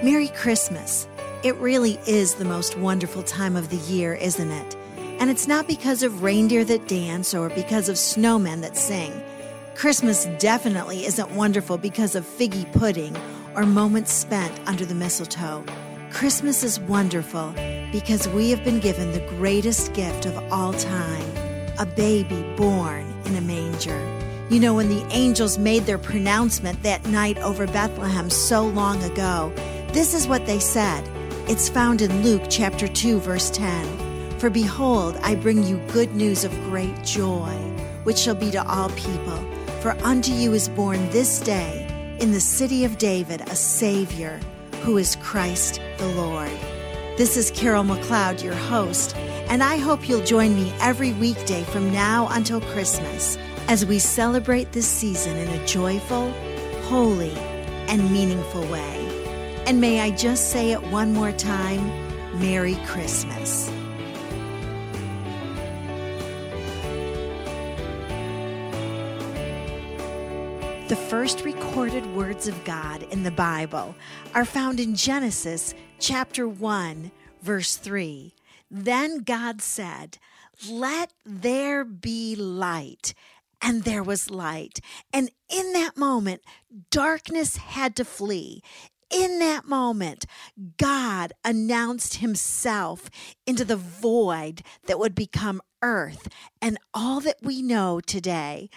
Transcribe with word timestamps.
Merry 0.00 0.28
Christmas. 0.28 1.08
It 1.42 1.56
really 1.56 1.98
is 2.06 2.34
the 2.34 2.44
most 2.44 2.78
wonderful 2.78 3.24
time 3.24 3.56
of 3.56 3.68
the 3.68 3.92
year, 3.92 4.14
isn't 4.14 4.50
it? 4.52 4.76
And 5.18 5.28
it's 5.28 5.48
not 5.48 5.66
because 5.66 6.04
of 6.04 6.22
reindeer 6.22 6.64
that 6.66 6.86
dance 6.86 7.34
or 7.34 7.48
because 7.48 7.88
of 7.88 7.96
snowmen 7.96 8.60
that 8.60 8.76
sing. 8.76 9.12
Christmas 9.74 10.26
definitely 10.38 11.04
isn't 11.04 11.32
wonderful 11.32 11.78
because 11.78 12.14
of 12.14 12.24
figgy 12.24 12.72
pudding 12.74 13.16
or 13.56 13.66
moments 13.66 14.12
spent 14.12 14.52
under 14.68 14.84
the 14.84 14.94
mistletoe. 14.94 15.64
Christmas 16.12 16.62
is 16.62 16.78
wonderful 16.78 17.52
because 17.90 18.28
we 18.28 18.50
have 18.50 18.62
been 18.62 18.78
given 18.78 19.10
the 19.10 19.26
greatest 19.30 19.94
gift 19.94 20.26
of 20.26 20.52
all 20.52 20.74
time 20.74 21.26
a 21.80 21.86
baby 21.86 22.44
born 22.56 23.04
in 23.24 23.34
a 23.34 23.40
manger. 23.40 23.98
You 24.48 24.60
know, 24.60 24.74
when 24.74 24.88
the 24.88 25.04
angels 25.10 25.58
made 25.58 25.86
their 25.86 25.98
pronouncement 25.98 26.84
that 26.84 27.04
night 27.06 27.36
over 27.38 27.66
Bethlehem 27.66 28.30
so 28.30 28.64
long 28.66 29.02
ago, 29.02 29.52
this 29.98 30.14
is 30.14 30.28
what 30.28 30.46
they 30.46 30.60
said. 30.60 31.02
It's 31.48 31.68
found 31.68 32.02
in 32.02 32.22
Luke 32.22 32.44
chapter 32.48 32.86
2, 32.86 33.18
verse 33.18 33.50
10. 33.50 34.38
For 34.38 34.48
behold, 34.48 35.16
I 35.24 35.34
bring 35.34 35.64
you 35.64 35.82
good 35.88 36.14
news 36.14 36.44
of 36.44 36.52
great 36.70 37.02
joy, 37.02 37.50
which 38.04 38.16
shall 38.16 38.36
be 38.36 38.52
to 38.52 38.64
all 38.64 38.90
people. 38.90 39.36
For 39.80 39.96
unto 40.04 40.30
you 40.32 40.52
is 40.52 40.68
born 40.68 41.10
this 41.10 41.40
day 41.40 41.84
in 42.20 42.30
the 42.30 42.38
city 42.38 42.84
of 42.84 42.96
David 42.96 43.40
a 43.40 43.56
Savior, 43.56 44.38
who 44.82 44.98
is 44.98 45.16
Christ 45.16 45.80
the 45.96 46.06
Lord. 46.10 46.52
This 47.16 47.36
is 47.36 47.50
Carol 47.50 47.82
McLeod, 47.82 48.40
your 48.40 48.54
host, 48.54 49.16
and 49.48 49.64
I 49.64 49.78
hope 49.78 50.08
you'll 50.08 50.22
join 50.22 50.54
me 50.54 50.72
every 50.80 51.10
weekday 51.14 51.64
from 51.64 51.90
now 51.90 52.28
until 52.30 52.60
Christmas 52.60 53.36
as 53.66 53.84
we 53.84 53.98
celebrate 53.98 54.70
this 54.70 54.86
season 54.86 55.36
in 55.36 55.48
a 55.48 55.66
joyful, 55.66 56.30
holy, 56.82 57.32
and 57.88 58.12
meaningful 58.12 58.62
way. 58.68 58.97
And 59.68 59.82
may 59.82 60.00
I 60.00 60.08
just 60.12 60.50
say 60.50 60.72
it 60.72 60.82
one 60.84 61.12
more 61.12 61.30
time 61.30 61.86
Merry 62.40 62.76
Christmas. 62.86 63.66
The 70.88 70.96
first 70.96 71.44
recorded 71.44 72.06
words 72.14 72.48
of 72.48 72.64
God 72.64 73.02
in 73.10 73.24
the 73.24 73.30
Bible 73.30 73.94
are 74.34 74.46
found 74.46 74.80
in 74.80 74.94
Genesis 74.94 75.74
chapter 75.98 76.48
1, 76.48 77.10
verse 77.42 77.76
3. 77.76 78.34
Then 78.70 79.18
God 79.18 79.60
said, 79.60 80.16
Let 80.70 81.12
there 81.26 81.84
be 81.84 82.34
light. 82.34 83.12
And 83.60 83.82
there 83.82 84.04
was 84.04 84.30
light. 84.30 84.80
And 85.12 85.30
in 85.50 85.72
that 85.74 85.96
moment, 85.96 86.42
darkness 86.90 87.56
had 87.56 87.96
to 87.96 88.04
flee 88.04 88.62
in 89.10 89.38
that 89.38 89.66
moment, 89.66 90.26
God 90.76 91.32
announced 91.44 92.16
himself 92.16 93.10
into 93.46 93.64
the 93.64 93.76
void 93.76 94.62
that 94.86 94.98
would 94.98 95.14
become 95.14 95.62
earth 95.82 96.28
and 96.60 96.78
all 96.92 97.20
that 97.20 97.38
we 97.42 97.62
know 97.62 98.00
today. 98.00 98.68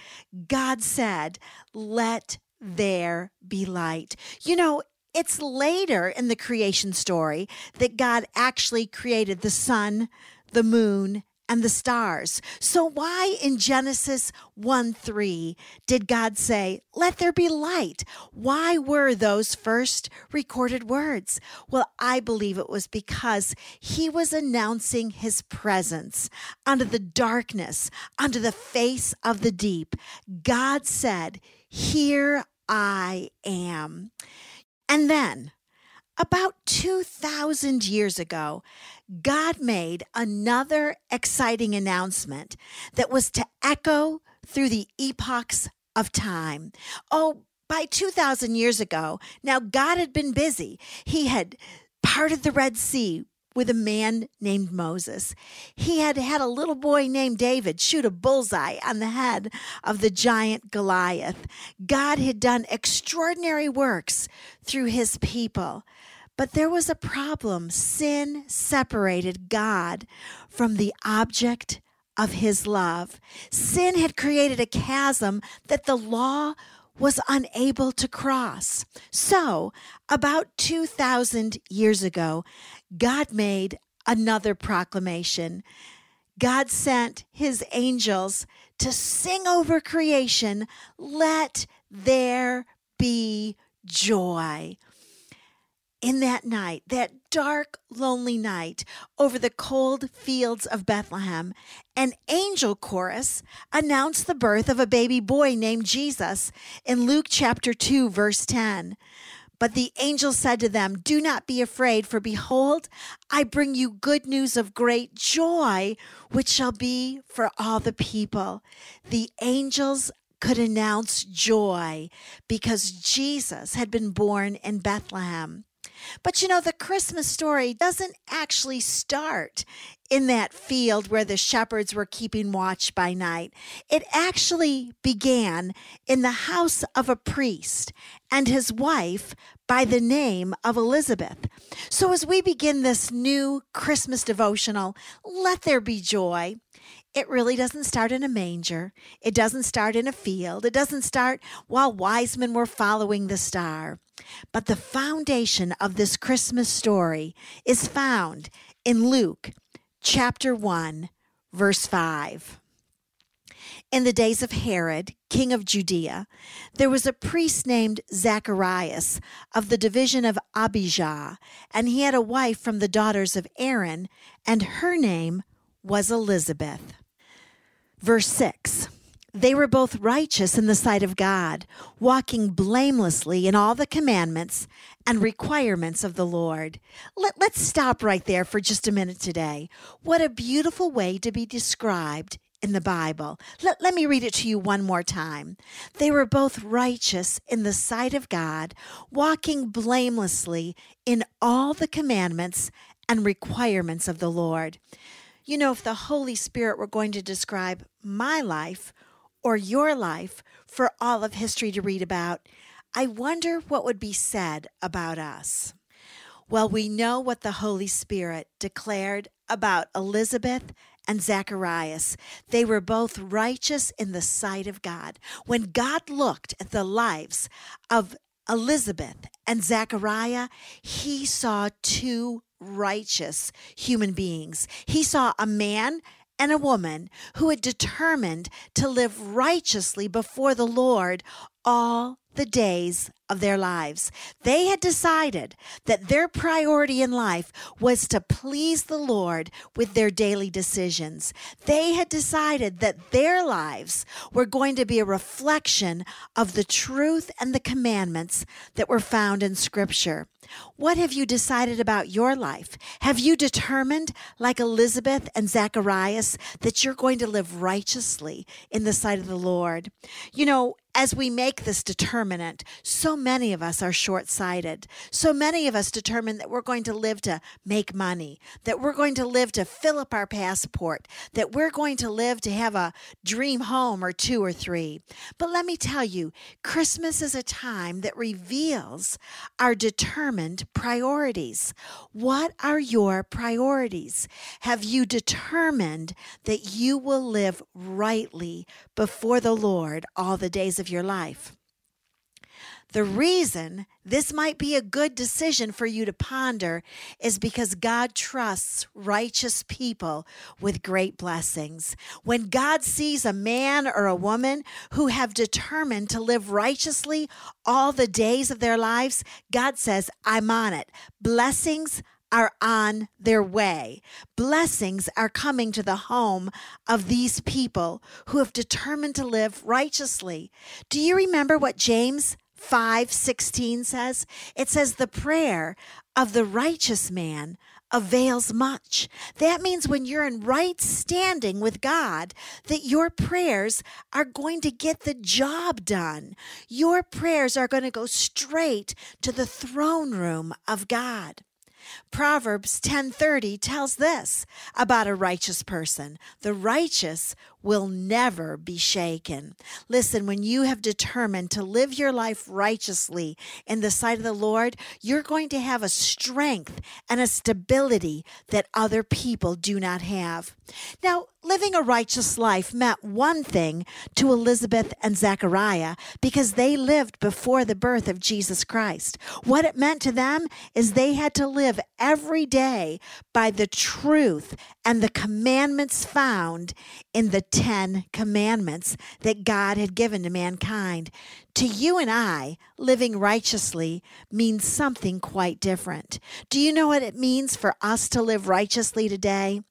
God 0.47 0.81
said, 0.81 1.39
Let 1.73 2.37
there 2.59 3.31
be 3.45 3.65
light. 3.65 4.15
You 4.43 4.55
know, 4.55 4.83
it's 5.13 5.41
later 5.41 6.07
in 6.07 6.29
the 6.29 6.35
creation 6.35 6.93
story 6.93 7.47
that 7.79 7.97
God 7.97 8.25
actually 8.35 8.85
created 8.85 9.41
the 9.41 9.49
sun, 9.49 10.07
the 10.53 10.63
moon, 10.63 11.23
and 11.51 11.63
the 11.63 11.69
stars. 11.69 12.41
So, 12.61 12.85
why 12.85 13.35
in 13.43 13.57
Genesis 13.57 14.31
1 14.55 14.93
3 14.93 15.57
did 15.85 16.07
God 16.07 16.37
say, 16.37 16.79
Let 16.95 17.17
there 17.17 17.33
be 17.33 17.49
light? 17.49 18.05
Why 18.31 18.77
were 18.77 19.13
those 19.13 19.53
first 19.53 20.09
recorded 20.31 20.89
words? 20.89 21.41
Well, 21.69 21.91
I 21.99 22.21
believe 22.21 22.57
it 22.57 22.69
was 22.69 22.87
because 22.87 23.53
he 23.81 24.07
was 24.09 24.31
announcing 24.31 25.09
his 25.09 25.41
presence 25.41 26.29
under 26.65 26.85
the 26.85 26.99
darkness, 26.99 27.91
under 28.17 28.39
the 28.39 28.53
face 28.53 29.13
of 29.21 29.41
the 29.41 29.51
deep. 29.51 29.97
God 30.43 30.87
said, 30.87 31.41
Here 31.67 32.45
I 32.69 33.29
am. 33.45 34.11
And 34.87 35.09
then, 35.09 35.51
about 36.17 36.55
2,000 36.65 37.87
years 37.87 38.19
ago, 38.19 38.63
God 39.21 39.59
made 39.59 40.03
another 40.13 40.95
exciting 41.11 41.75
announcement 41.75 42.55
that 42.95 43.09
was 43.09 43.31
to 43.31 43.45
echo 43.63 44.21
through 44.45 44.69
the 44.69 44.87
epochs 44.99 45.69
of 45.95 46.11
time. 46.11 46.71
Oh, 47.11 47.43
by 47.67 47.85
2,000 47.85 48.55
years 48.55 48.79
ago, 48.79 49.19
now 49.43 49.59
God 49.59 49.97
had 49.97 50.11
been 50.11 50.33
busy. 50.33 50.79
He 51.05 51.27
had 51.27 51.55
parted 52.03 52.43
the 52.43 52.51
Red 52.51 52.77
Sea 52.77 53.25
with 53.55 53.69
a 53.69 53.73
man 53.73 54.27
named 54.39 54.71
Moses. 54.71 55.35
He 55.75 55.99
had 55.99 56.17
had 56.17 56.41
a 56.41 56.47
little 56.47 56.75
boy 56.75 57.07
named 57.07 57.37
David 57.37 57.79
shoot 57.79 58.05
a 58.05 58.11
bullseye 58.11 58.77
on 58.85 58.99
the 58.99 59.09
head 59.09 59.51
of 59.83 60.01
the 60.01 60.09
giant 60.09 60.71
Goliath. 60.71 61.47
God 61.85 62.19
had 62.19 62.39
done 62.39 62.65
extraordinary 62.69 63.69
works 63.69 64.27
through 64.63 64.85
his 64.85 65.17
people. 65.17 65.83
But 66.37 66.53
there 66.53 66.69
was 66.69 66.89
a 66.89 66.95
problem. 66.95 67.69
Sin 67.69 68.45
separated 68.47 69.49
God 69.49 70.07
from 70.49 70.75
the 70.75 70.93
object 71.03 71.81
of 72.17 72.33
his 72.33 72.67
love. 72.67 73.19
Sin 73.51 73.95
had 73.95 74.17
created 74.17 74.59
a 74.59 74.65
chasm 74.65 75.41
that 75.67 75.85
the 75.85 75.95
law 75.95 76.53
was 76.99 77.19
unable 77.27 77.91
to 77.93 78.07
cross. 78.07 78.85
So, 79.11 79.73
about 80.09 80.47
2,000 80.57 81.57
years 81.69 82.03
ago, 82.03 82.43
God 82.97 83.31
made 83.31 83.79
another 84.05 84.55
proclamation. 84.55 85.63
God 86.39 86.69
sent 86.69 87.25
his 87.31 87.63
angels 87.71 88.45
to 88.79 88.91
sing 88.91 89.47
over 89.47 89.79
creation, 89.79 90.67
Let 90.97 91.65
there 91.89 92.65
be 92.97 93.55
joy 93.85 94.77
in 96.01 96.19
that 96.19 96.43
night, 96.43 96.83
that 96.87 97.11
dark, 97.29 97.77
lonely 97.89 98.37
night 98.37 98.83
over 99.19 99.37
the 99.37 99.49
cold 99.49 100.09
fields 100.11 100.65
of 100.65 100.85
Bethlehem, 100.85 101.53
an 101.95 102.13
angel 102.27 102.75
chorus 102.75 103.43
announced 103.71 104.27
the 104.27 104.35
birth 104.35 104.67
of 104.67 104.79
a 104.79 104.87
baby 104.87 105.19
boy 105.19 105.55
named 105.55 105.85
Jesus 105.85 106.51
in 106.85 107.05
Luke 107.05 107.27
chapter 107.29 107.73
2, 107.73 108.09
verse 108.09 108.45
10. 108.45 108.97
But 109.59 109.75
the 109.75 109.91
angel 109.99 110.33
said 110.33 110.59
to 110.61 110.69
them, 110.69 110.95
Do 110.95 111.21
not 111.21 111.45
be 111.45 111.61
afraid, 111.61 112.07
for 112.07 112.19
behold, 112.19 112.89
I 113.29 113.43
bring 113.43 113.75
you 113.75 113.91
good 113.91 114.25
news 114.25 114.57
of 114.57 114.73
great 114.73 115.13
joy, 115.13 115.95
which 116.31 116.49
shall 116.49 116.71
be 116.71 117.21
for 117.27 117.51
all 117.59 117.79
the 117.79 117.93
people. 117.93 118.63
The 119.07 119.29
angels 119.39 120.11
could 120.39 120.57
announce 120.57 121.23
joy 121.23 122.09
because 122.47 122.89
Jesus 122.89 123.75
had 123.75 123.91
been 123.91 124.09
born 124.09 124.55
in 124.55 124.79
Bethlehem. 124.79 125.65
But 126.23 126.41
you 126.41 126.47
know, 126.47 126.61
the 126.61 126.73
Christmas 126.73 127.27
story 127.27 127.73
doesn't 127.73 128.15
actually 128.29 128.79
start 128.79 129.65
in 130.09 130.27
that 130.27 130.53
field 130.53 131.07
where 131.07 131.23
the 131.23 131.37
shepherds 131.37 131.95
were 131.95 132.05
keeping 132.05 132.51
watch 132.51 132.93
by 132.93 133.13
night. 133.13 133.53
It 133.89 134.03
actually 134.11 134.91
began 135.01 135.73
in 136.05 136.21
the 136.21 136.31
house 136.31 136.83
of 136.95 137.07
a 137.07 137.15
priest 137.15 137.93
and 138.29 138.47
his 138.47 138.73
wife 138.73 139.33
by 139.67 139.85
the 139.85 140.01
name 140.01 140.53
of 140.65 140.75
Elizabeth. 140.75 141.47
So, 141.89 142.11
as 142.11 142.25
we 142.25 142.41
begin 142.41 142.81
this 142.83 143.09
new 143.09 143.61
Christmas 143.73 144.23
devotional, 144.23 144.97
let 145.23 145.61
there 145.61 145.79
be 145.79 146.01
joy. 146.01 146.55
It 147.13 147.29
really 147.29 147.55
doesn't 147.55 147.85
start 147.85 148.11
in 148.11 148.23
a 148.23 148.29
manger. 148.29 148.91
It 149.21 149.33
doesn't 149.33 149.63
start 149.63 149.95
in 149.95 150.07
a 150.07 150.13
field. 150.13 150.65
It 150.65 150.73
doesn't 150.73 151.03
start 151.03 151.41
while 151.67 151.91
wise 151.91 152.37
men 152.37 152.53
were 152.53 152.65
following 152.65 153.27
the 153.27 153.37
star. 153.37 153.99
But 154.51 154.65
the 154.65 154.75
foundation 154.75 155.73
of 155.79 155.95
this 155.95 156.17
Christmas 156.17 156.69
story 156.69 157.35
is 157.65 157.87
found 157.87 158.49
in 158.83 159.09
Luke 159.09 159.51
chapter 160.01 160.55
1, 160.55 161.09
verse 161.53 161.85
5. 161.85 162.59
In 163.91 164.03
the 164.03 164.13
days 164.13 164.41
of 164.41 164.51
Herod, 164.51 165.15
king 165.29 165.51
of 165.51 165.65
Judea, 165.65 166.27
there 166.75 166.89
was 166.89 167.05
a 167.05 167.13
priest 167.13 167.67
named 167.67 168.01
Zacharias 168.13 169.19
of 169.53 169.69
the 169.69 169.77
division 169.77 170.25
of 170.25 170.39
Abijah, 170.55 171.37
and 171.71 171.87
he 171.87 172.01
had 172.01 172.15
a 172.15 172.21
wife 172.21 172.57
from 172.57 172.79
the 172.79 172.87
daughters 172.87 173.35
of 173.35 173.47
Aaron, 173.57 174.07
and 174.45 174.63
her 174.63 174.97
name 174.97 175.43
was 175.83 176.09
Elizabeth. 176.09 176.93
Verse 177.99 178.27
6 178.27 178.87
They 179.33 179.55
were 179.55 179.67
both 179.67 179.95
righteous 179.95 180.57
in 180.57 180.67
the 180.67 180.75
sight 180.75 181.03
of 181.03 181.15
God, 181.15 181.65
walking 181.99 182.49
blamelessly 182.49 183.47
in 183.47 183.55
all 183.55 183.75
the 183.75 183.87
commandments 183.87 184.67
and 185.07 185.21
requirements 185.21 186.03
of 186.03 186.15
the 186.15 186.25
Lord. 186.25 186.79
Let, 187.15 187.39
let's 187.39 187.61
stop 187.61 188.03
right 188.03 188.25
there 188.25 188.43
for 188.43 188.59
just 188.59 188.89
a 188.89 188.91
minute 188.91 189.21
today. 189.21 189.69
What 190.01 190.21
a 190.21 190.29
beautiful 190.29 190.91
way 190.91 191.17
to 191.19 191.31
be 191.31 191.45
described 191.45 192.39
in 192.61 192.73
the 192.73 192.81
Bible. 192.81 193.39
Let, 193.63 193.81
let 193.81 193.93
me 193.93 194.05
read 194.05 194.23
it 194.23 194.33
to 194.35 194.49
you 194.49 194.59
one 194.59 194.83
more 194.83 195.01
time. 195.01 195.55
They 195.97 196.11
were 196.11 196.25
both 196.25 196.63
righteous 196.63 197.39
in 197.47 197.63
the 197.63 197.73
sight 197.73 198.13
of 198.13 198.27
God, 198.27 198.75
walking 199.09 199.69
blamelessly 199.69 200.75
in 201.05 201.23
all 201.41 201.73
the 201.73 201.87
commandments 201.87 202.69
and 203.07 203.25
requirements 203.25 204.09
of 204.09 204.19
the 204.19 204.29
Lord. 204.29 204.77
You 205.45 205.57
know, 205.57 205.71
if 205.71 205.83
the 205.83 205.93
Holy 205.93 206.35
Spirit 206.35 206.77
were 206.77 206.85
going 206.85 207.13
to 207.13 207.21
describe 207.21 207.83
my 208.03 208.41
life 208.41 208.93
or 209.43 209.55
your 209.55 209.95
life 209.95 210.43
for 210.67 210.91
all 210.99 211.23
of 211.23 211.33
history 211.33 211.71
to 211.71 211.81
read 211.81 212.01
about, 212.01 212.47
I 212.95 213.07
wonder 213.07 213.59
what 213.59 213.85
would 213.85 213.99
be 213.99 214.13
said 214.13 214.67
about 214.81 215.17
us. 215.17 215.73
Well, 216.49 216.67
we 216.67 216.89
know 216.89 217.19
what 217.19 217.41
the 217.41 217.53
Holy 217.53 217.87
Spirit 217.87 218.47
declared 218.59 219.29
about 219.49 219.87
Elizabeth 219.95 220.73
and 221.07 221.21
Zacharias. 221.21 222.17
They 222.49 222.65
were 222.65 222.81
both 222.81 223.17
righteous 223.17 223.91
in 223.97 224.11
the 224.11 224.21
sight 224.21 224.67
of 224.67 224.81
God. 224.81 225.17
When 225.45 225.71
God 225.71 226.09
looked 226.09 226.53
at 226.59 226.71
the 226.71 226.83
lives 226.83 227.49
of 227.89 228.15
Elizabeth 228.49 229.27
and 229.47 229.63
Zachariah, 229.63 230.49
he 230.81 231.25
saw 231.25 231.69
two 231.81 232.43
righteous 232.59 233.51
human 233.77 234.11
beings. 234.11 234.67
He 234.85 235.03
saw 235.03 235.33
a 235.39 235.45
man 235.45 236.01
and 236.41 236.51
a 236.51 236.57
woman 236.57 237.07
who 237.37 237.51
had 237.51 237.61
determined 237.61 238.49
to 238.73 238.89
live 238.89 239.35
righteously 239.35 240.07
before 240.07 240.55
the 240.55 240.65
Lord 240.65 241.21
all 241.63 242.17
the 242.33 242.47
days 242.47 243.11
of 243.29 243.41
their 243.41 243.59
lives. 243.59 244.11
They 244.41 244.65
had 244.65 244.79
decided 244.79 245.55
that 245.85 246.07
their 246.07 246.27
priority 246.27 247.03
in 247.03 247.11
life 247.11 247.51
was 247.79 248.07
to 248.07 248.19
please 248.21 248.85
the 248.85 248.97
Lord 248.97 249.51
with 249.75 249.93
their 249.93 250.09
daily 250.09 250.49
decisions. 250.49 251.31
They 251.65 251.93
had 251.93 252.09
decided 252.09 252.79
that 252.79 253.11
their 253.11 253.45
lives 253.45 254.03
were 254.33 254.47
going 254.47 254.75
to 254.77 254.85
be 254.85 254.97
a 254.97 255.05
reflection 255.05 256.05
of 256.35 256.53
the 256.53 256.63
truth 256.63 257.29
and 257.39 257.53
the 257.53 257.59
commandments 257.59 258.47
that 258.73 258.89
were 258.89 258.99
found 258.99 259.43
in 259.43 259.53
Scripture. 259.53 260.27
What 260.75 260.97
have 260.97 261.13
you 261.13 261.25
decided 261.25 261.79
about 261.79 262.09
your 262.09 262.35
life? 262.35 262.77
Have 263.01 263.19
you 263.19 263.35
determined, 263.35 264.11
like 264.39 264.59
Elizabeth 264.59 265.29
and 265.35 265.49
Zacharias, 265.49 266.37
that 266.61 266.83
you're 266.83 266.93
going 266.93 267.19
to 267.19 267.27
live 267.27 267.61
righteously 267.61 268.45
in 268.69 268.83
the 268.83 268.93
sight 268.93 269.19
of 269.19 269.27
the 269.27 269.35
Lord? 269.35 269.91
You 270.33 270.45
know, 270.45 270.75
as 270.93 271.15
we 271.15 271.29
make 271.29 271.63
this 271.63 271.83
determinant, 271.83 272.63
so 272.83 273.15
many 273.15 273.53
of 273.53 273.63
us 273.63 273.81
are 273.81 273.93
short 273.93 274.27
sighted. 274.27 274.87
So 275.09 275.31
many 275.33 275.67
of 275.67 275.75
us 275.75 275.89
determine 275.89 276.37
that 276.37 276.49
we're 276.49 276.61
going 276.61 276.83
to 276.83 276.93
live 276.93 277.21
to 277.21 277.39
make 277.65 277.93
money, 277.93 278.39
that 278.65 278.79
we're 278.79 278.93
going 278.93 279.15
to 279.15 279.25
live 279.25 279.51
to 279.53 279.65
fill 279.65 279.99
up 279.99 280.13
our 280.13 280.27
passport, 280.27 281.07
that 281.33 281.51
we're 281.53 281.71
going 281.71 281.95
to 281.97 282.09
live 282.09 282.41
to 282.41 282.51
have 282.51 282.75
a 282.75 282.93
dream 283.23 283.61
home 283.61 284.03
or 284.03 284.11
two 284.11 284.43
or 284.43 284.51
three. 284.51 284.99
But 285.37 285.49
let 285.49 285.65
me 285.65 285.77
tell 285.77 286.03
you, 286.03 286.33
Christmas 286.63 287.21
is 287.21 287.35
a 287.35 287.43
time 287.43 288.01
that 288.01 288.17
reveals 288.17 289.17
our 289.59 289.75
determined 289.75 290.65
priorities. 290.73 291.73
What 292.11 292.51
are 292.61 292.79
your 292.79 293.23
priorities? 293.23 294.27
Have 294.61 294.83
you 294.83 295.05
determined 295.05 296.13
that 296.43 296.73
you 296.73 296.97
will 296.97 297.23
live 297.23 297.63
rightly 297.73 298.65
before 298.95 299.39
the 299.39 299.55
Lord 299.55 300.05
all 300.15 300.37
the 300.37 300.49
days 300.49 300.79
of 300.81 300.89
your 300.89 301.03
life. 301.03 301.55
The 302.93 303.03
reason 303.05 303.85
this 304.03 304.33
might 304.33 304.57
be 304.57 304.75
a 304.75 304.81
good 304.81 305.15
decision 305.15 305.71
for 305.71 305.85
you 305.85 306.03
to 306.03 306.11
ponder 306.11 306.83
is 307.21 307.39
because 307.39 307.73
God 307.75 308.13
trusts 308.13 308.85
righteous 308.93 309.63
people 309.63 310.27
with 310.59 310.83
great 310.83 311.15
blessings. 311.15 311.95
When 312.23 312.49
God 312.49 312.83
sees 312.83 313.23
a 313.23 313.31
man 313.31 313.87
or 313.87 314.07
a 314.07 314.15
woman 314.15 314.63
who 314.93 315.07
have 315.07 315.33
determined 315.33 316.09
to 316.09 316.19
live 316.19 316.51
righteously 316.51 317.29
all 317.65 317.93
the 317.93 318.07
days 318.07 318.51
of 318.51 318.59
their 318.59 318.77
lives, 318.77 319.23
God 319.51 319.77
says, 319.77 320.09
I'm 320.25 320.51
on 320.51 320.73
it. 320.73 320.91
Blessings 321.21 322.03
are 322.31 322.51
on 322.61 323.07
their 323.19 323.43
way. 323.43 324.01
Blessings 324.35 325.09
are 325.17 325.29
coming 325.29 325.71
to 325.71 325.83
the 325.83 326.07
home 326.07 326.49
of 326.87 327.07
these 327.07 327.41
people 327.41 328.01
who 328.27 328.37
have 328.39 328.53
determined 328.53 329.15
to 329.15 329.25
live 329.25 329.63
righteously. 329.65 330.51
Do 330.89 330.99
you 330.99 331.15
remember 331.15 331.57
what 331.57 331.77
James 331.77 332.37
5:16 332.55 333.83
says? 333.83 334.25
It 334.55 334.69
says 334.69 334.95
the 334.95 335.07
prayer 335.07 335.75
of 336.15 336.33
the 336.33 336.45
righteous 336.45 337.09
man 337.09 337.57
avails 337.91 338.53
much. 338.53 339.09
That 339.37 339.61
means 339.61 339.87
when 339.87 340.05
you're 340.05 340.25
in 340.25 340.41
right 340.41 340.79
standing 340.79 341.59
with 341.59 341.81
God, 341.81 342.33
that 342.67 342.85
your 342.85 343.09
prayers 343.09 343.83
are 344.13 344.25
going 344.25 344.61
to 344.61 344.71
get 344.71 345.01
the 345.01 345.13
job 345.13 345.83
done. 345.83 346.35
Your 346.67 347.03
prayers 347.03 347.57
are 347.57 347.67
going 347.67 347.83
to 347.83 347.91
go 347.91 348.05
straight 348.05 348.95
to 349.21 349.31
the 349.31 349.45
throne 349.45 350.11
room 350.11 350.53
of 350.67 350.87
God. 350.87 351.43
Proverbs 352.11 352.79
10:30 352.81 353.57
tells 353.57 353.95
this 353.95 354.45
about 354.75 355.07
a 355.07 355.15
righteous 355.15 355.63
person. 355.63 356.19
The 356.41 356.53
righteous 356.53 357.35
will 357.63 357.87
never 357.87 358.57
be 358.57 358.77
shaken. 358.77 359.55
Listen, 359.87 360.25
when 360.25 360.43
you 360.43 360.63
have 360.63 360.81
determined 360.81 361.51
to 361.51 361.63
live 361.63 361.93
your 361.93 362.11
life 362.11 362.43
righteously 362.47 363.37
in 363.65 363.81
the 363.81 363.91
sight 363.91 364.17
of 364.17 364.23
the 364.23 364.33
Lord, 364.33 364.75
you're 365.01 365.21
going 365.21 365.49
to 365.49 365.59
have 365.59 365.83
a 365.83 365.89
strength 365.89 366.81
and 367.09 367.21
a 367.21 367.27
stability 367.27 368.25
that 368.47 368.67
other 368.73 369.03
people 369.03 369.55
do 369.55 369.79
not 369.79 370.01
have. 370.01 370.55
Now, 371.03 371.27
living 371.43 371.75
a 371.75 371.81
righteous 371.81 372.37
life 372.37 372.73
meant 372.73 373.03
one 373.03 373.43
thing 373.43 373.85
to 374.15 374.31
Elizabeth 374.31 374.93
and 375.01 375.17
Zechariah 375.17 375.95
because 376.21 376.53
they 376.53 376.77
lived 376.77 377.19
before 377.19 377.65
the 377.65 377.75
birth 377.75 378.07
of 378.07 378.19
Jesus 378.19 378.63
Christ. 378.63 379.17
What 379.43 379.65
it 379.65 379.75
meant 379.75 380.01
to 380.03 380.11
them 380.11 380.47
is 380.73 380.93
they 380.93 381.13
had 381.13 381.33
to 381.35 381.47
live 381.47 381.79
every 382.01 382.45
day 382.45 382.99
by 383.31 383.51
the 383.51 383.67
truth 383.67 384.55
and 384.83 385.01
the 385.01 385.09
commandments 385.09 386.03
found 386.03 386.73
in 387.13 387.29
the 387.29 387.41
Ten 387.41 388.05
Commandments 388.11 388.97
that 389.21 389.45
God 389.45 389.77
had 389.77 389.95
given 389.95 390.23
to 390.23 390.29
mankind. 390.29 391.11
To 391.55 391.65
you 391.65 391.99
and 391.99 392.09
I, 392.09 392.57
living 392.77 393.19
righteously 393.19 394.01
means 394.31 394.65
something 394.65 395.19
quite 395.19 395.59
different. 395.59 396.19
Do 396.49 396.59
you 396.59 396.73
know 396.73 396.87
what 396.87 397.03
it 397.03 397.15
means 397.15 397.55
for 397.55 397.75
us 397.81 398.09
to 398.09 398.21
live 398.21 398.47
righteously 398.47 399.07
today? 399.07 399.61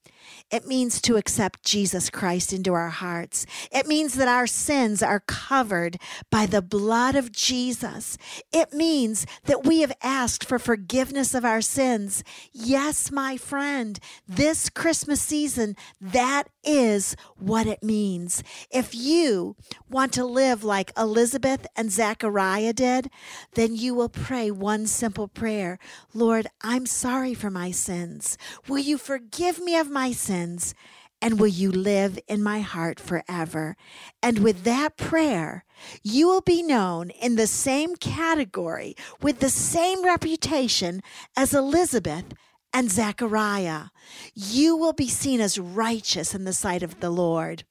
It 0.50 0.66
means 0.66 1.00
to 1.02 1.16
accept 1.16 1.64
Jesus 1.64 2.10
Christ 2.10 2.52
into 2.52 2.72
our 2.72 2.88
hearts. 2.88 3.46
It 3.70 3.86
means 3.86 4.14
that 4.14 4.28
our 4.28 4.46
sins 4.46 5.02
are 5.02 5.20
covered 5.20 5.98
by 6.30 6.46
the 6.46 6.62
blood 6.62 7.14
of 7.14 7.32
Jesus. 7.32 8.18
It 8.52 8.72
means 8.72 9.26
that 9.44 9.64
we 9.64 9.80
have 9.80 9.92
asked 10.02 10.44
for 10.44 10.58
forgiveness 10.58 11.34
of 11.34 11.44
our 11.44 11.60
sins. 11.60 12.24
Yes, 12.52 13.10
my 13.10 13.36
friend, 13.36 13.98
this 14.26 14.68
Christmas 14.68 15.20
season, 15.20 15.76
that 16.00 16.48
is 16.64 17.16
what 17.36 17.66
it 17.66 17.82
means. 17.82 18.42
If 18.70 18.94
you 18.94 19.56
want 19.88 20.12
to 20.14 20.24
live 20.24 20.64
like 20.64 20.92
Elizabeth 20.96 21.66
and 21.76 21.90
Zachariah 21.90 22.72
did, 22.72 23.10
then 23.54 23.74
you 23.74 23.94
will 23.94 24.08
pray 24.08 24.50
one 24.50 24.86
simple 24.86 25.28
prayer 25.28 25.78
Lord, 26.14 26.46
I'm 26.60 26.86
sorry 26.86 27.34
for 27.34 27.50
my 27.50 27.70
sins. 27.70 28.36
Will 28.68 28.78
you 28.78 28.98
forgive 28.98 29.60
me 29.60 29.76
of 29.76 29.90
my 29.90 30.12
sins? 30.12 30.74
And 31.22 31.38
will 31.38 31.48
you 31.48 31.70
live 31.70 32.18
in 32.28 32.42
my 32.42 32.60
heart 32.60 32.98
forever? 32.98 33.76
And 34.22 34.38
with 34.38 34.64
that 34.64 34.96
prayer, 34.96 35.64
you 36.02 36.26
will 36.26 36.40
be 36.40 36.62
known 36.62 37.10
in 37.10 37.36
the 37.36 37.46
same 37.46 37.94
category 37.96 38.96
with 39.20 39.40
the 39.40 39.50
same 39.50 40.02
reputation 40.02 41.02
as 41.36 41.52
Elizabeth 41.52 42.24
and 42.72 42.90
Zechariah. 42.90 43.86
You 44.34 44.76
will 44.76 44.92
be 44.92 45.08
seen 45.08 45.40
as 45.40 45.58
righteous 45.58 46.34
in 46.34 46.44
the 46.44 46.52
sight 46.52 46.82
of 46.82 47.00
the 47.00 47.10
Lord. 47.10 47.64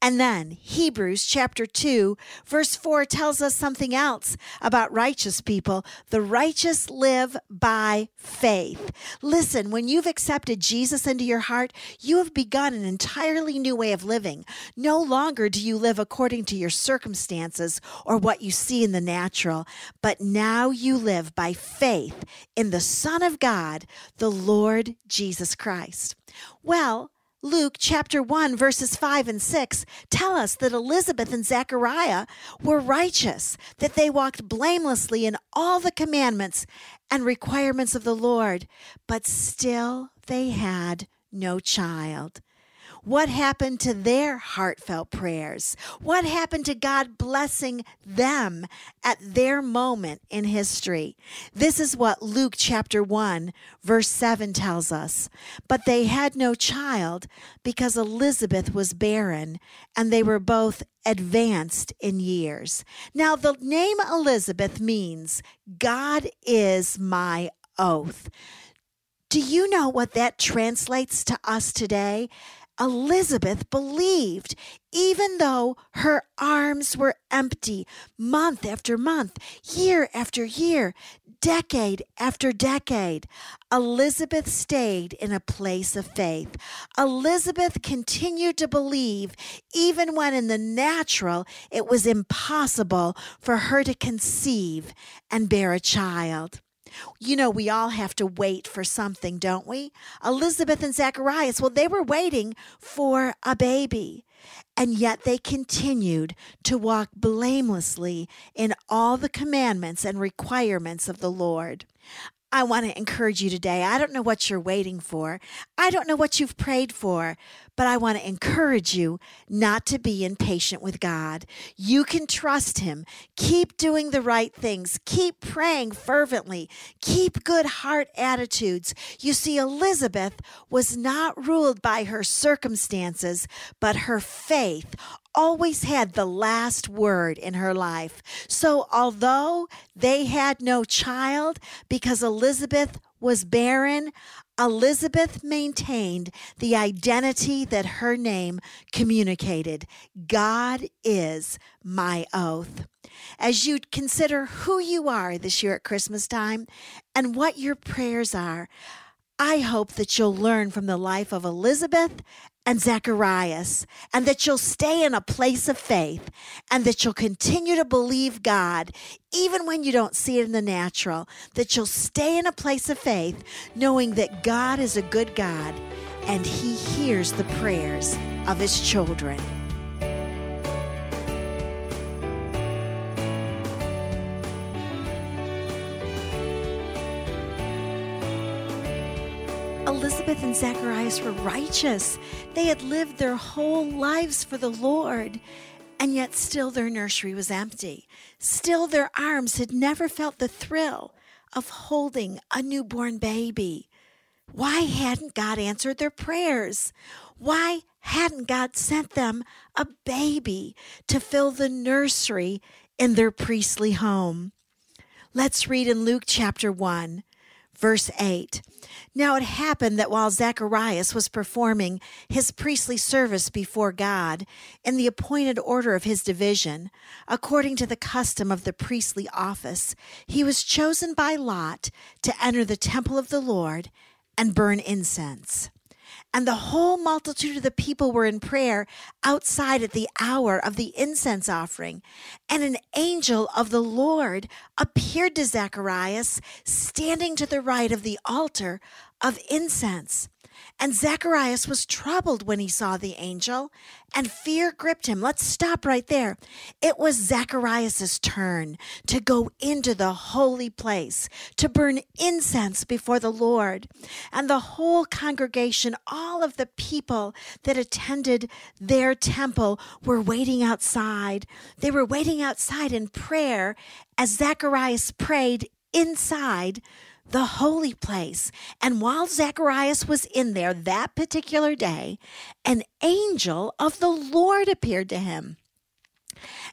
And 0.00 0.20
then 0.20 0.50
Hebrews 0.50 1.24
chapter 1.24 1.66
2, 1.66 2.16
verse 2.46 2.76
4 2.76 3.04
tells 3.04 3.40
us 3.40 3.54
something 3.54 3.94
else 3.94 4.36
about 4.60 4.92
righteous 4.92 5.40
people. 5.40 5.84
The 6.10 6.20
righteous 6.20 6.90
live 6.90 7.36
by 7.48 8.08
faith. 8.16 8.92
Listen, 9.22 9.70
when 9.70 9.88
you've 9.88 10.06
accepted 10.06 10.60
Jesus 10.60 11.06
into 11.06 11.24
your 11.24 11.40
heart, 11.40 11.72
you 12.00 12.18
have 12.18 12.34
begun 12.34 12.74
an 12.74 12.84
entirely 12.84 13.58
new 13.58 13.74
way 13.74 13.92
of 13.92 14.04
living. 14.04 14.44
No 14.76 15.00
longer 15.00 15.48
do 15.48 15.60
you 15.60 15.76
live 15.76 15.98
according 15.98 16.44
to 16.46 16.56
your 16.56 16.70
circumstances 16.70 17.80
or 18.04 18.16
what 18.16 18.42
you 18.42 18.50
see 18.50 18.84
in 18.84 18.92
the 18.92 19.00
natural, 19.00 19.66
but 20.02 20.20
now 20.20 20.70
you 20.70 20.96
live 20.96 21.34
by 21.34 21.52
faith 21.52 22.24
in 22.54 22.70
the 22.70 22.80
Son 22.80 23.22
of 23.22 23.38
God, 23.38 23.86
the 24.18 24.30
Lord 24.30 24.96
Jesus 25.06 25.54
Christ. 25.54 26.14
Well, 26.62 27.10
Luke 27.44 27.76
chapter 27.78 28.22
1, 28.22 28.56
verses 28.56 28.96
5 28.96 29.28
and 29.28 29.42
6 29.42 29.84
tell 30.08 30.34
us 30.34 30.54
that 30.54 30.72
Elizabeth 30.72 31.30
and 31.30 31.44
Zechariah 31.44 32.24
were 32.62 32.80
righteous, 32.80 33.58
that 33.80 33.96
they 33.96 34.08
walked 34.08 34.48
blamelessly 34.48 35.26
in 35.26 35.36
all 35.52 35.78
the 35.78 35.90
commandments 35.90 36.64
and 37.10 37.22
requirements 37.22 37.94
of 37.94 38.02
the 38.02 38.16
Lord, 38.16 38.66
but 39.06 39.26
still 39.26 40.08
they 40.26 40.48
had 40.48 41.06
no 41.30 41.60
child. 41.60 42.40
What 43.04 43.28
happened 43.28 43.80
to 43.80 43.92
their 43.92 44.38
heartfelt 44.38 45.10
prayers? 45.10 45.76
What 46.00 46.24
happened 46.24 46.64
to 46.66 46.74
God 46.74 47.18
blessing 47.18 47.84
them 48.04 48.66
at 49.02 49.18
their 49.20 49.60
moment 49.60 50.22
in 50.30 50.44
history? 50.44 51.14
This 51.52 51.78
is 51.78 51.98
what 51.98 52.22
Luke 52.22 52.54
chapter 52.56 53.02
1, 53.02 53.52
verse 53.82 54.08
7 54.08 54.54
tells 54.54 54.90
us. 54.90 55.28
But 55.68 55.84
they 55.84 56.04
had 56.04 56.34
no 56.34 56.54
child 56.54 57.26
because 57.62 57.94
Elizabeth 57.98 58.74
was 58.74 58.94
barren, 58.94 59.58
and 59.94 60.10
they 60.10 60.22
were 60.22 60.40
both 60.40 60.82
advanced 61.04 61.92
in 62.00 62.20
years. 62.20 62.86
Now, 63.12 63.36
the 63.36 63.54
name 63.60 63.98
Elizabeth 64.10 64.80
means 64.80 65.42
God 65.78 66.30
is 66.46 66.98
my 66.98 67.50
oath. 67.78 68.30
Do 69.28 69.40
you 69.40 69.68
know 69.68 69.88
what 69.88 70.12
that 70.12 70.38
translates 70.38 71.24
to 71.24 71.38
us 71.44 71.72
today? 71.72 72.30
Elizabeth 72.80 73.70
believed, 73.70 74.54
even 74.92 75.38
though 75.38 75.76
her 75.92 76.24
arms 76.38 76.96
were 76.96 77.16
empty 77.30 77.86
month 78.18 78.66
after 78.66 78.98
month, 78.98 79.38
year 79.76 80.08
after 80.14 80.44
year, 80.44 80.94
decade 81.40 82.02
after 82.18 82.52
decade. 82.52 83.26
Elizabeth 83.70 84.48
stayed 84.48 85.12
in 85.14 85.30
a 85.30 85.40
place 85.40 85.94
of 85.94 86.06
faith. 86.06 86.56
Elizabeth 86.96 87.82
continued 87.82 88.56
to 88.56 88.66
believe, 88.66 89.32
even 89.74 90.14
when 90.14 90.34
in 90.34 90.48
the 90.48 90.58
natural 90.58 91.46
it 91.70 91.86
was 91.86 92.06
impossible 92.06 93.16
for 93.40 93.56
her 93.58 93.84
to 93.84 93.94
conceive 93.94 94.94
and 95.30 95.48
bear 95.48 95.72
a 95.72 95.80
child. 95.80 96.60
You 97.18 97.36
know, 97.36 97.50
we 97.50 97.68
all 97.68 97.90
have 97.90 98.14
to 98.16 98.26
wait 98.26 98.66
for 98.66 98.84
something, 98.84 99.38
don't 99.38 99.66
we? 99.66 99.92
Elizabeth 100.24 100.82
and 100.82 100.94
Zacharias, 100.94 101.60
well, 101.60 101.70
they 101.70 101.88
were 101.88 102.02
waiting 102.02 102.54
for 102.78 103.34
a 103.42 103.56
baby. 103.56 104.24
And 104.76 104.94
yet 104.94 105.24
they 105.24 105.38
continued 105.38 106.34
to 106.64 106.76
walk 106.76 107.10
blamelessly 107.16 108.28
in 108.54 108.74
all 108.88 109.16
the 109.16 109.28
commandments 109.28 110.04
and 110.04 110.20
requirements 110.20 111.08
of 111.08 111.20
the 111.20 111.30
Lord. 111.30 111.86
I 112.54 112.62
want 112.62 112.86
to 112.86 112.96
encourage 112.96 113.42
you 113.42 113.50
today. 113.50 113.82
I 113.82 113.98
don't 113.98 114.12
know 114.12 114.22
what 114.22 114.48
you're 114.48 114.60
waiting 114.60 115.00
for. 115.00 115.40
I 115.76 115.90
don't 115.90 116.06
know 116.06 116.14
what 116.14 116.38
you've 116.38 116.56
prayed 116.56 116.92
for, 116.92 117.36
but 117.74 117.88
I 117.88 117.96
want 117.96 118.16
to 118.16 118.28
encourage 118.28 118.94
you 118.94 119.18
not 119.48 119.84
to 119.86 119.98
be 119.98 120.24
impatient 120.24 120.80
with 120.80 121.00
God. 121.00 121.46
You 121.76 122.04
can 122.04 122.28
trust 122.28 122.78
Him. 122.78 123.06
Keep 123.34 123.76
doing 123.76 124.12
the 124.12 124.22
right 124.22 124.54
things. 124.54 125.00
Keep 125.04 125.40
praying 125.40 125.92
fervently. 125.92 126.70
Keep 127.00 127.42
good 127.42 127.66
heart 127.66 128.06
attitudes. 128.16 128.94
You 129.18 129.32
see, 129.32 129.58
Elizabeth 129.58 130.40
was 130.70 130.96
not 130.96 131.48
ruled 131.48 131.82
by 131.82 132.04
her 132.04 132.22
circumstances, 132.22 133.48
but 133.80 133.96
her 133.96 134.20
faith 134.20 134.94
always 135.34 135.84
had 135.84 136.12
the 136.12 136.24
last 136.24 136.88
word 136.88 137.38
in 137.38 137.54
her 137.54 137.74
life. 137.74 138.22
So, 138.48 138.86
although 138.92 139.68
they 139.94 140.24
had 140.26 140.60
no 140.60 140.84
child 140.84 141.58
because 141.88 142.22
Elizabeth 142.22 142.98
was 143.20 143.44
barren, 143.44 144.12
Elizabeth 144.58 145.42
maintained 145.42 146.30
the 146.58 146.76
identity 146.76 147.64
that 147.64 147.86
her 147.86 148.16
name 148.16 148.60
communicated 148.92 149.86
God 150.28 150.86
is 151.02 151.58
my 151.82 152.26
oath. 152.32 152.86
As 153.38 153.66
you 153.66 153.78
consider 153.90 154.46
who 154.46 154.78
you 154.78 155.08
are 155.08 155.38
this 155.38 155.62
year 155.62 155.74
at 155.76 155.84
Christmas 155.84 156.28
time 156.28 156.66
and 157.14 157.34
what 157.34 157.58
your 157.58 157.74
prayers 157.74 158.34
are, 158.34 158.68
I 159.38 159.58
hope 159.58 159.92
that 159.94 160.16
you'll 160.16 160.34
learn 160.34 160.70
from 160.70 160.86
the 160.86 160.96
life 160.96 161.32
of 161.32 161.44
Elizabeth 161.44 162.22
and 162.66 162.80
Zacharias, 162.80 163.86
and 164.12 164.26
that 164.26 164.46
you'll 164.46 164.58
stay 164.58 165.04
in 165.04 165.14
a 165.14 165.20
place 165.20 165.68
of 165.68 165.78
faith, 165.78 166.30
and 166.70 166.84
that 166.84 167.04
you'll 167.04 167.14
continue 167.14 167.76
to 167.76 167.84
believe 167.84 168.42
God, 168.42 168.92
even 169.32 169.66
when 169.66 169.84
you 169.84 169.92
don't 169.92 170.16
see 170.16 170.38
it 170.38 170.46
in 170.46 170.52
the 170.52 170.62
natural, 170.62 171.28
that 171.54 171.76
you'll 171.76 171.86
stay 171.86 172.38
in 172.38 172.46
a 172.46 172.52
place 172.52 172.88
of 172.88 172.98
faith, 172.98 173.44
knowing 173.74 174.14
that 174.14 174.42
God 174.42 174.78
is 174.78 174.96
a 174.96 175.02
good 175.02 175.34
God 175.34 175.74
and 176.26 176.44
He 176.46 176.74
hears 176.74 177.32
the 177.32 177.44
prayers 177.44 178.16
of 178.46 178.58
His 178.58 178.80
children. 178.80 179.38
Elizabeth 189.94 190.42
and 190.42 190.56
Zacharias 190.56 191.20
were 191.22 191.30
righteous. 191.30 192.18
They 192.54 192.64
had 192.64 192.82
lived 192.82 193.16
their 193.16 193.36
whole 193.36 193.88
lives 193.88 194.42
for 194.42 194.58
the 194.58 194.68
Lord, 194.68 195.38
and 196.00 196.12
yet 196.12 196.34
still 196.34 196.72
their 196.72 196.90
nursery 196.90 197.32
was 197.32 197.48
empty. 197.48 198.08
Still 198.40 198.88
their 198.88 199.08
arms 199.16 199.56
had 199.58 199.72
never 199.72 200.08
felt 200.08 200.38
the 200.38 200.48
thrill 200.48 201.14
of 201.52 201.68
holding 201.68 202.40
a 202.52 202.60
newborn 202.60 203.18
baby. 203.18 203.88
Why 204.50 204.80
hadn't 204.80 205.34
God 205.34 205.60
answered 205.60 205.98
their 205.98 206.10
prayers? 206.10 206.92
Why 207.38 207.82
hadn't 208.00 208.48
God 208.48 208.76
sent 208.76 209.10
them 209.10 209.44
a 209.76 209.86
baby 210.04 210.74
to 211.06 211.20
fill 211.20 211.52
the 211.52 211.68
nursery 211.68 212.60
in 212.98 213.14
their 213.14 213.30
priestly 213.30 213.92
home? 213.92 214.50
Let's 215.32 215.68
read 215.68 215.86
in 215.86 216.04
Luke 216.04 216.24
chapter 216.26 216.72
1, 216.72 217.22
verse 217.78 218.10
8. 218.18 218.62
Now 219.14 219.36
it 219.36 219.42
happened 219.42 219.98
that 219.98 220.10
while 220.10 220.30
Zacharias 220.30 221.14
was 221.14 221.28
performing 221.28 222.00
his 222.28 222.50
priestly 222.50 222.96
service 222.96 223.50
before 223.50 223.92
God 223.92 224.46
in 224.84 224.96
the 224.96 225.06
appointed 225.06 225.58
order 225.58 225.94
of 225.94 226.04
his 226.04 226.22
division, 226.22 226.90
according 227.28 227.76
to 227.76 227.86
the 227.86 227.96
custom 227.96 228.50
of 228.50 228.64
the 228.64 228.72
priestly 228.72 229.28
office, 229.32 229.94
he 230.26 230.42
was 230.42 230.62
chosen 230.62 231.14
by 231.14 231.36
Lot 231.36 231.90
to 232.22 232.34
enter 232.42 232.64
the 232.64 232.76
temple 232.76 233.18
of 233.18 233.28
the 233.28 233.40
Lord 233.40 233.90
and 234.36 234.54
burn 234.54 234.80
incense. 234.80 235.70
And 236.34 236.48
the 236.48 236.54
whole 236.54 236.96
multitude 236.96 237.56
of 237.56 237.62
the 237.62 237.70
people 237.70 238.10
were 238.10 238.24
in 238.24 238.40
prayer 238.40 238.86
outside 239.22 239.84
at 239.84 239.92
the 239.92 240.08
hour 240.20 240.58
of 240.58 240.74
the 240.74 240.92
incense 240.98 241.48
offering. 241.48 242.02
And 242.48 242.64
an 242.64 242.76
angel 242.96 243.48
of 243.56 243.70
the 243.70 243.80
Lord 243.80 244.48
appeared 244.76 245.36
to 245.36 245.44
Zacharias, 245.44 246.40
standing 246.64 247.36
to 247.36 247.46
the 247.46 247.60
right 247.60 247.92
of 247.92 248.02
the 248.02 248.18
altar 248.24 248.80
of 249.20 249.38
incense. 249.48 250.28
And 250.78 250.94
Zacharias 250.94 251.68
was 251.68 251.86
troubled 251.86 252.46
when 252.46 252.58
he 252.58 252.68
saw 252.68 252.96
the 252.96 253.14
angel, 253.14 253.70
and 254.14 254.30
fear 254.30 254.72
gripped 254.72 255.06
him. 255.06 255.20
Let's 255.20 255.44
stop 255.44 255.84
right 255.84 256.06
there. 256.06 256.36
It 256.82 256.98
was 256.98 257.16
Zacharias' 257.16 258.18
turn 258.18 258.78
to 259.06 259.20
go 259.20 259.50
into 259.60 259.94
the 259.94 260.12
holy 260.12 260.70
place, 260.70 261.28
to 261.56 261.68
burn 261.68 262.00
incense 262.18 262.84
before 262.84 263.18
the 263.18 263.32
Lord. 263.32 263.88
And 264.32 264.48
the 264.48 264.60
whole 264.60 265.04
congregation, 265.04 265.96
all 266.06 266.42
of 266.42 266.56
the 266.56 266.66
people 266.66 267.34
that 267.62 267.78
attended 267.78 268.50
their 268.80 269.14
temple, 269.14 269.80
were 270.04 270.20
waiting 270.20 270.62
outside. 270.62 271.46
They 271.78 271.90
were 271.90 272.04
waiting 272.04 272.42
outside 272.42 272.92
in 272.92 273.08
prayer 273.08 273.76
as 274.18 274.36
Zacharias 274.36 275.10
prayed 275.10 275.68
inside 275.92 276.82
the 277.28 277.44
holy 277.44 277.94
place. 277.94 278.50
And 278.80 279.00
while 279.00 279.26
Zacharias 279.26 280.06
was 280.06 280.24
in 280.26 280.54
there 280.54 280.74
that 280.74 281.14
particular 281.14 281.74
day, 281.74 282.18
an 282.64 282.82
angel 283.02 283.74
of 283.78 283.98
the 283.98 284.08
Lord 284.08 284.68
appeared 284.68 285.08
to 285.10 285.18
him. 285.18 285.56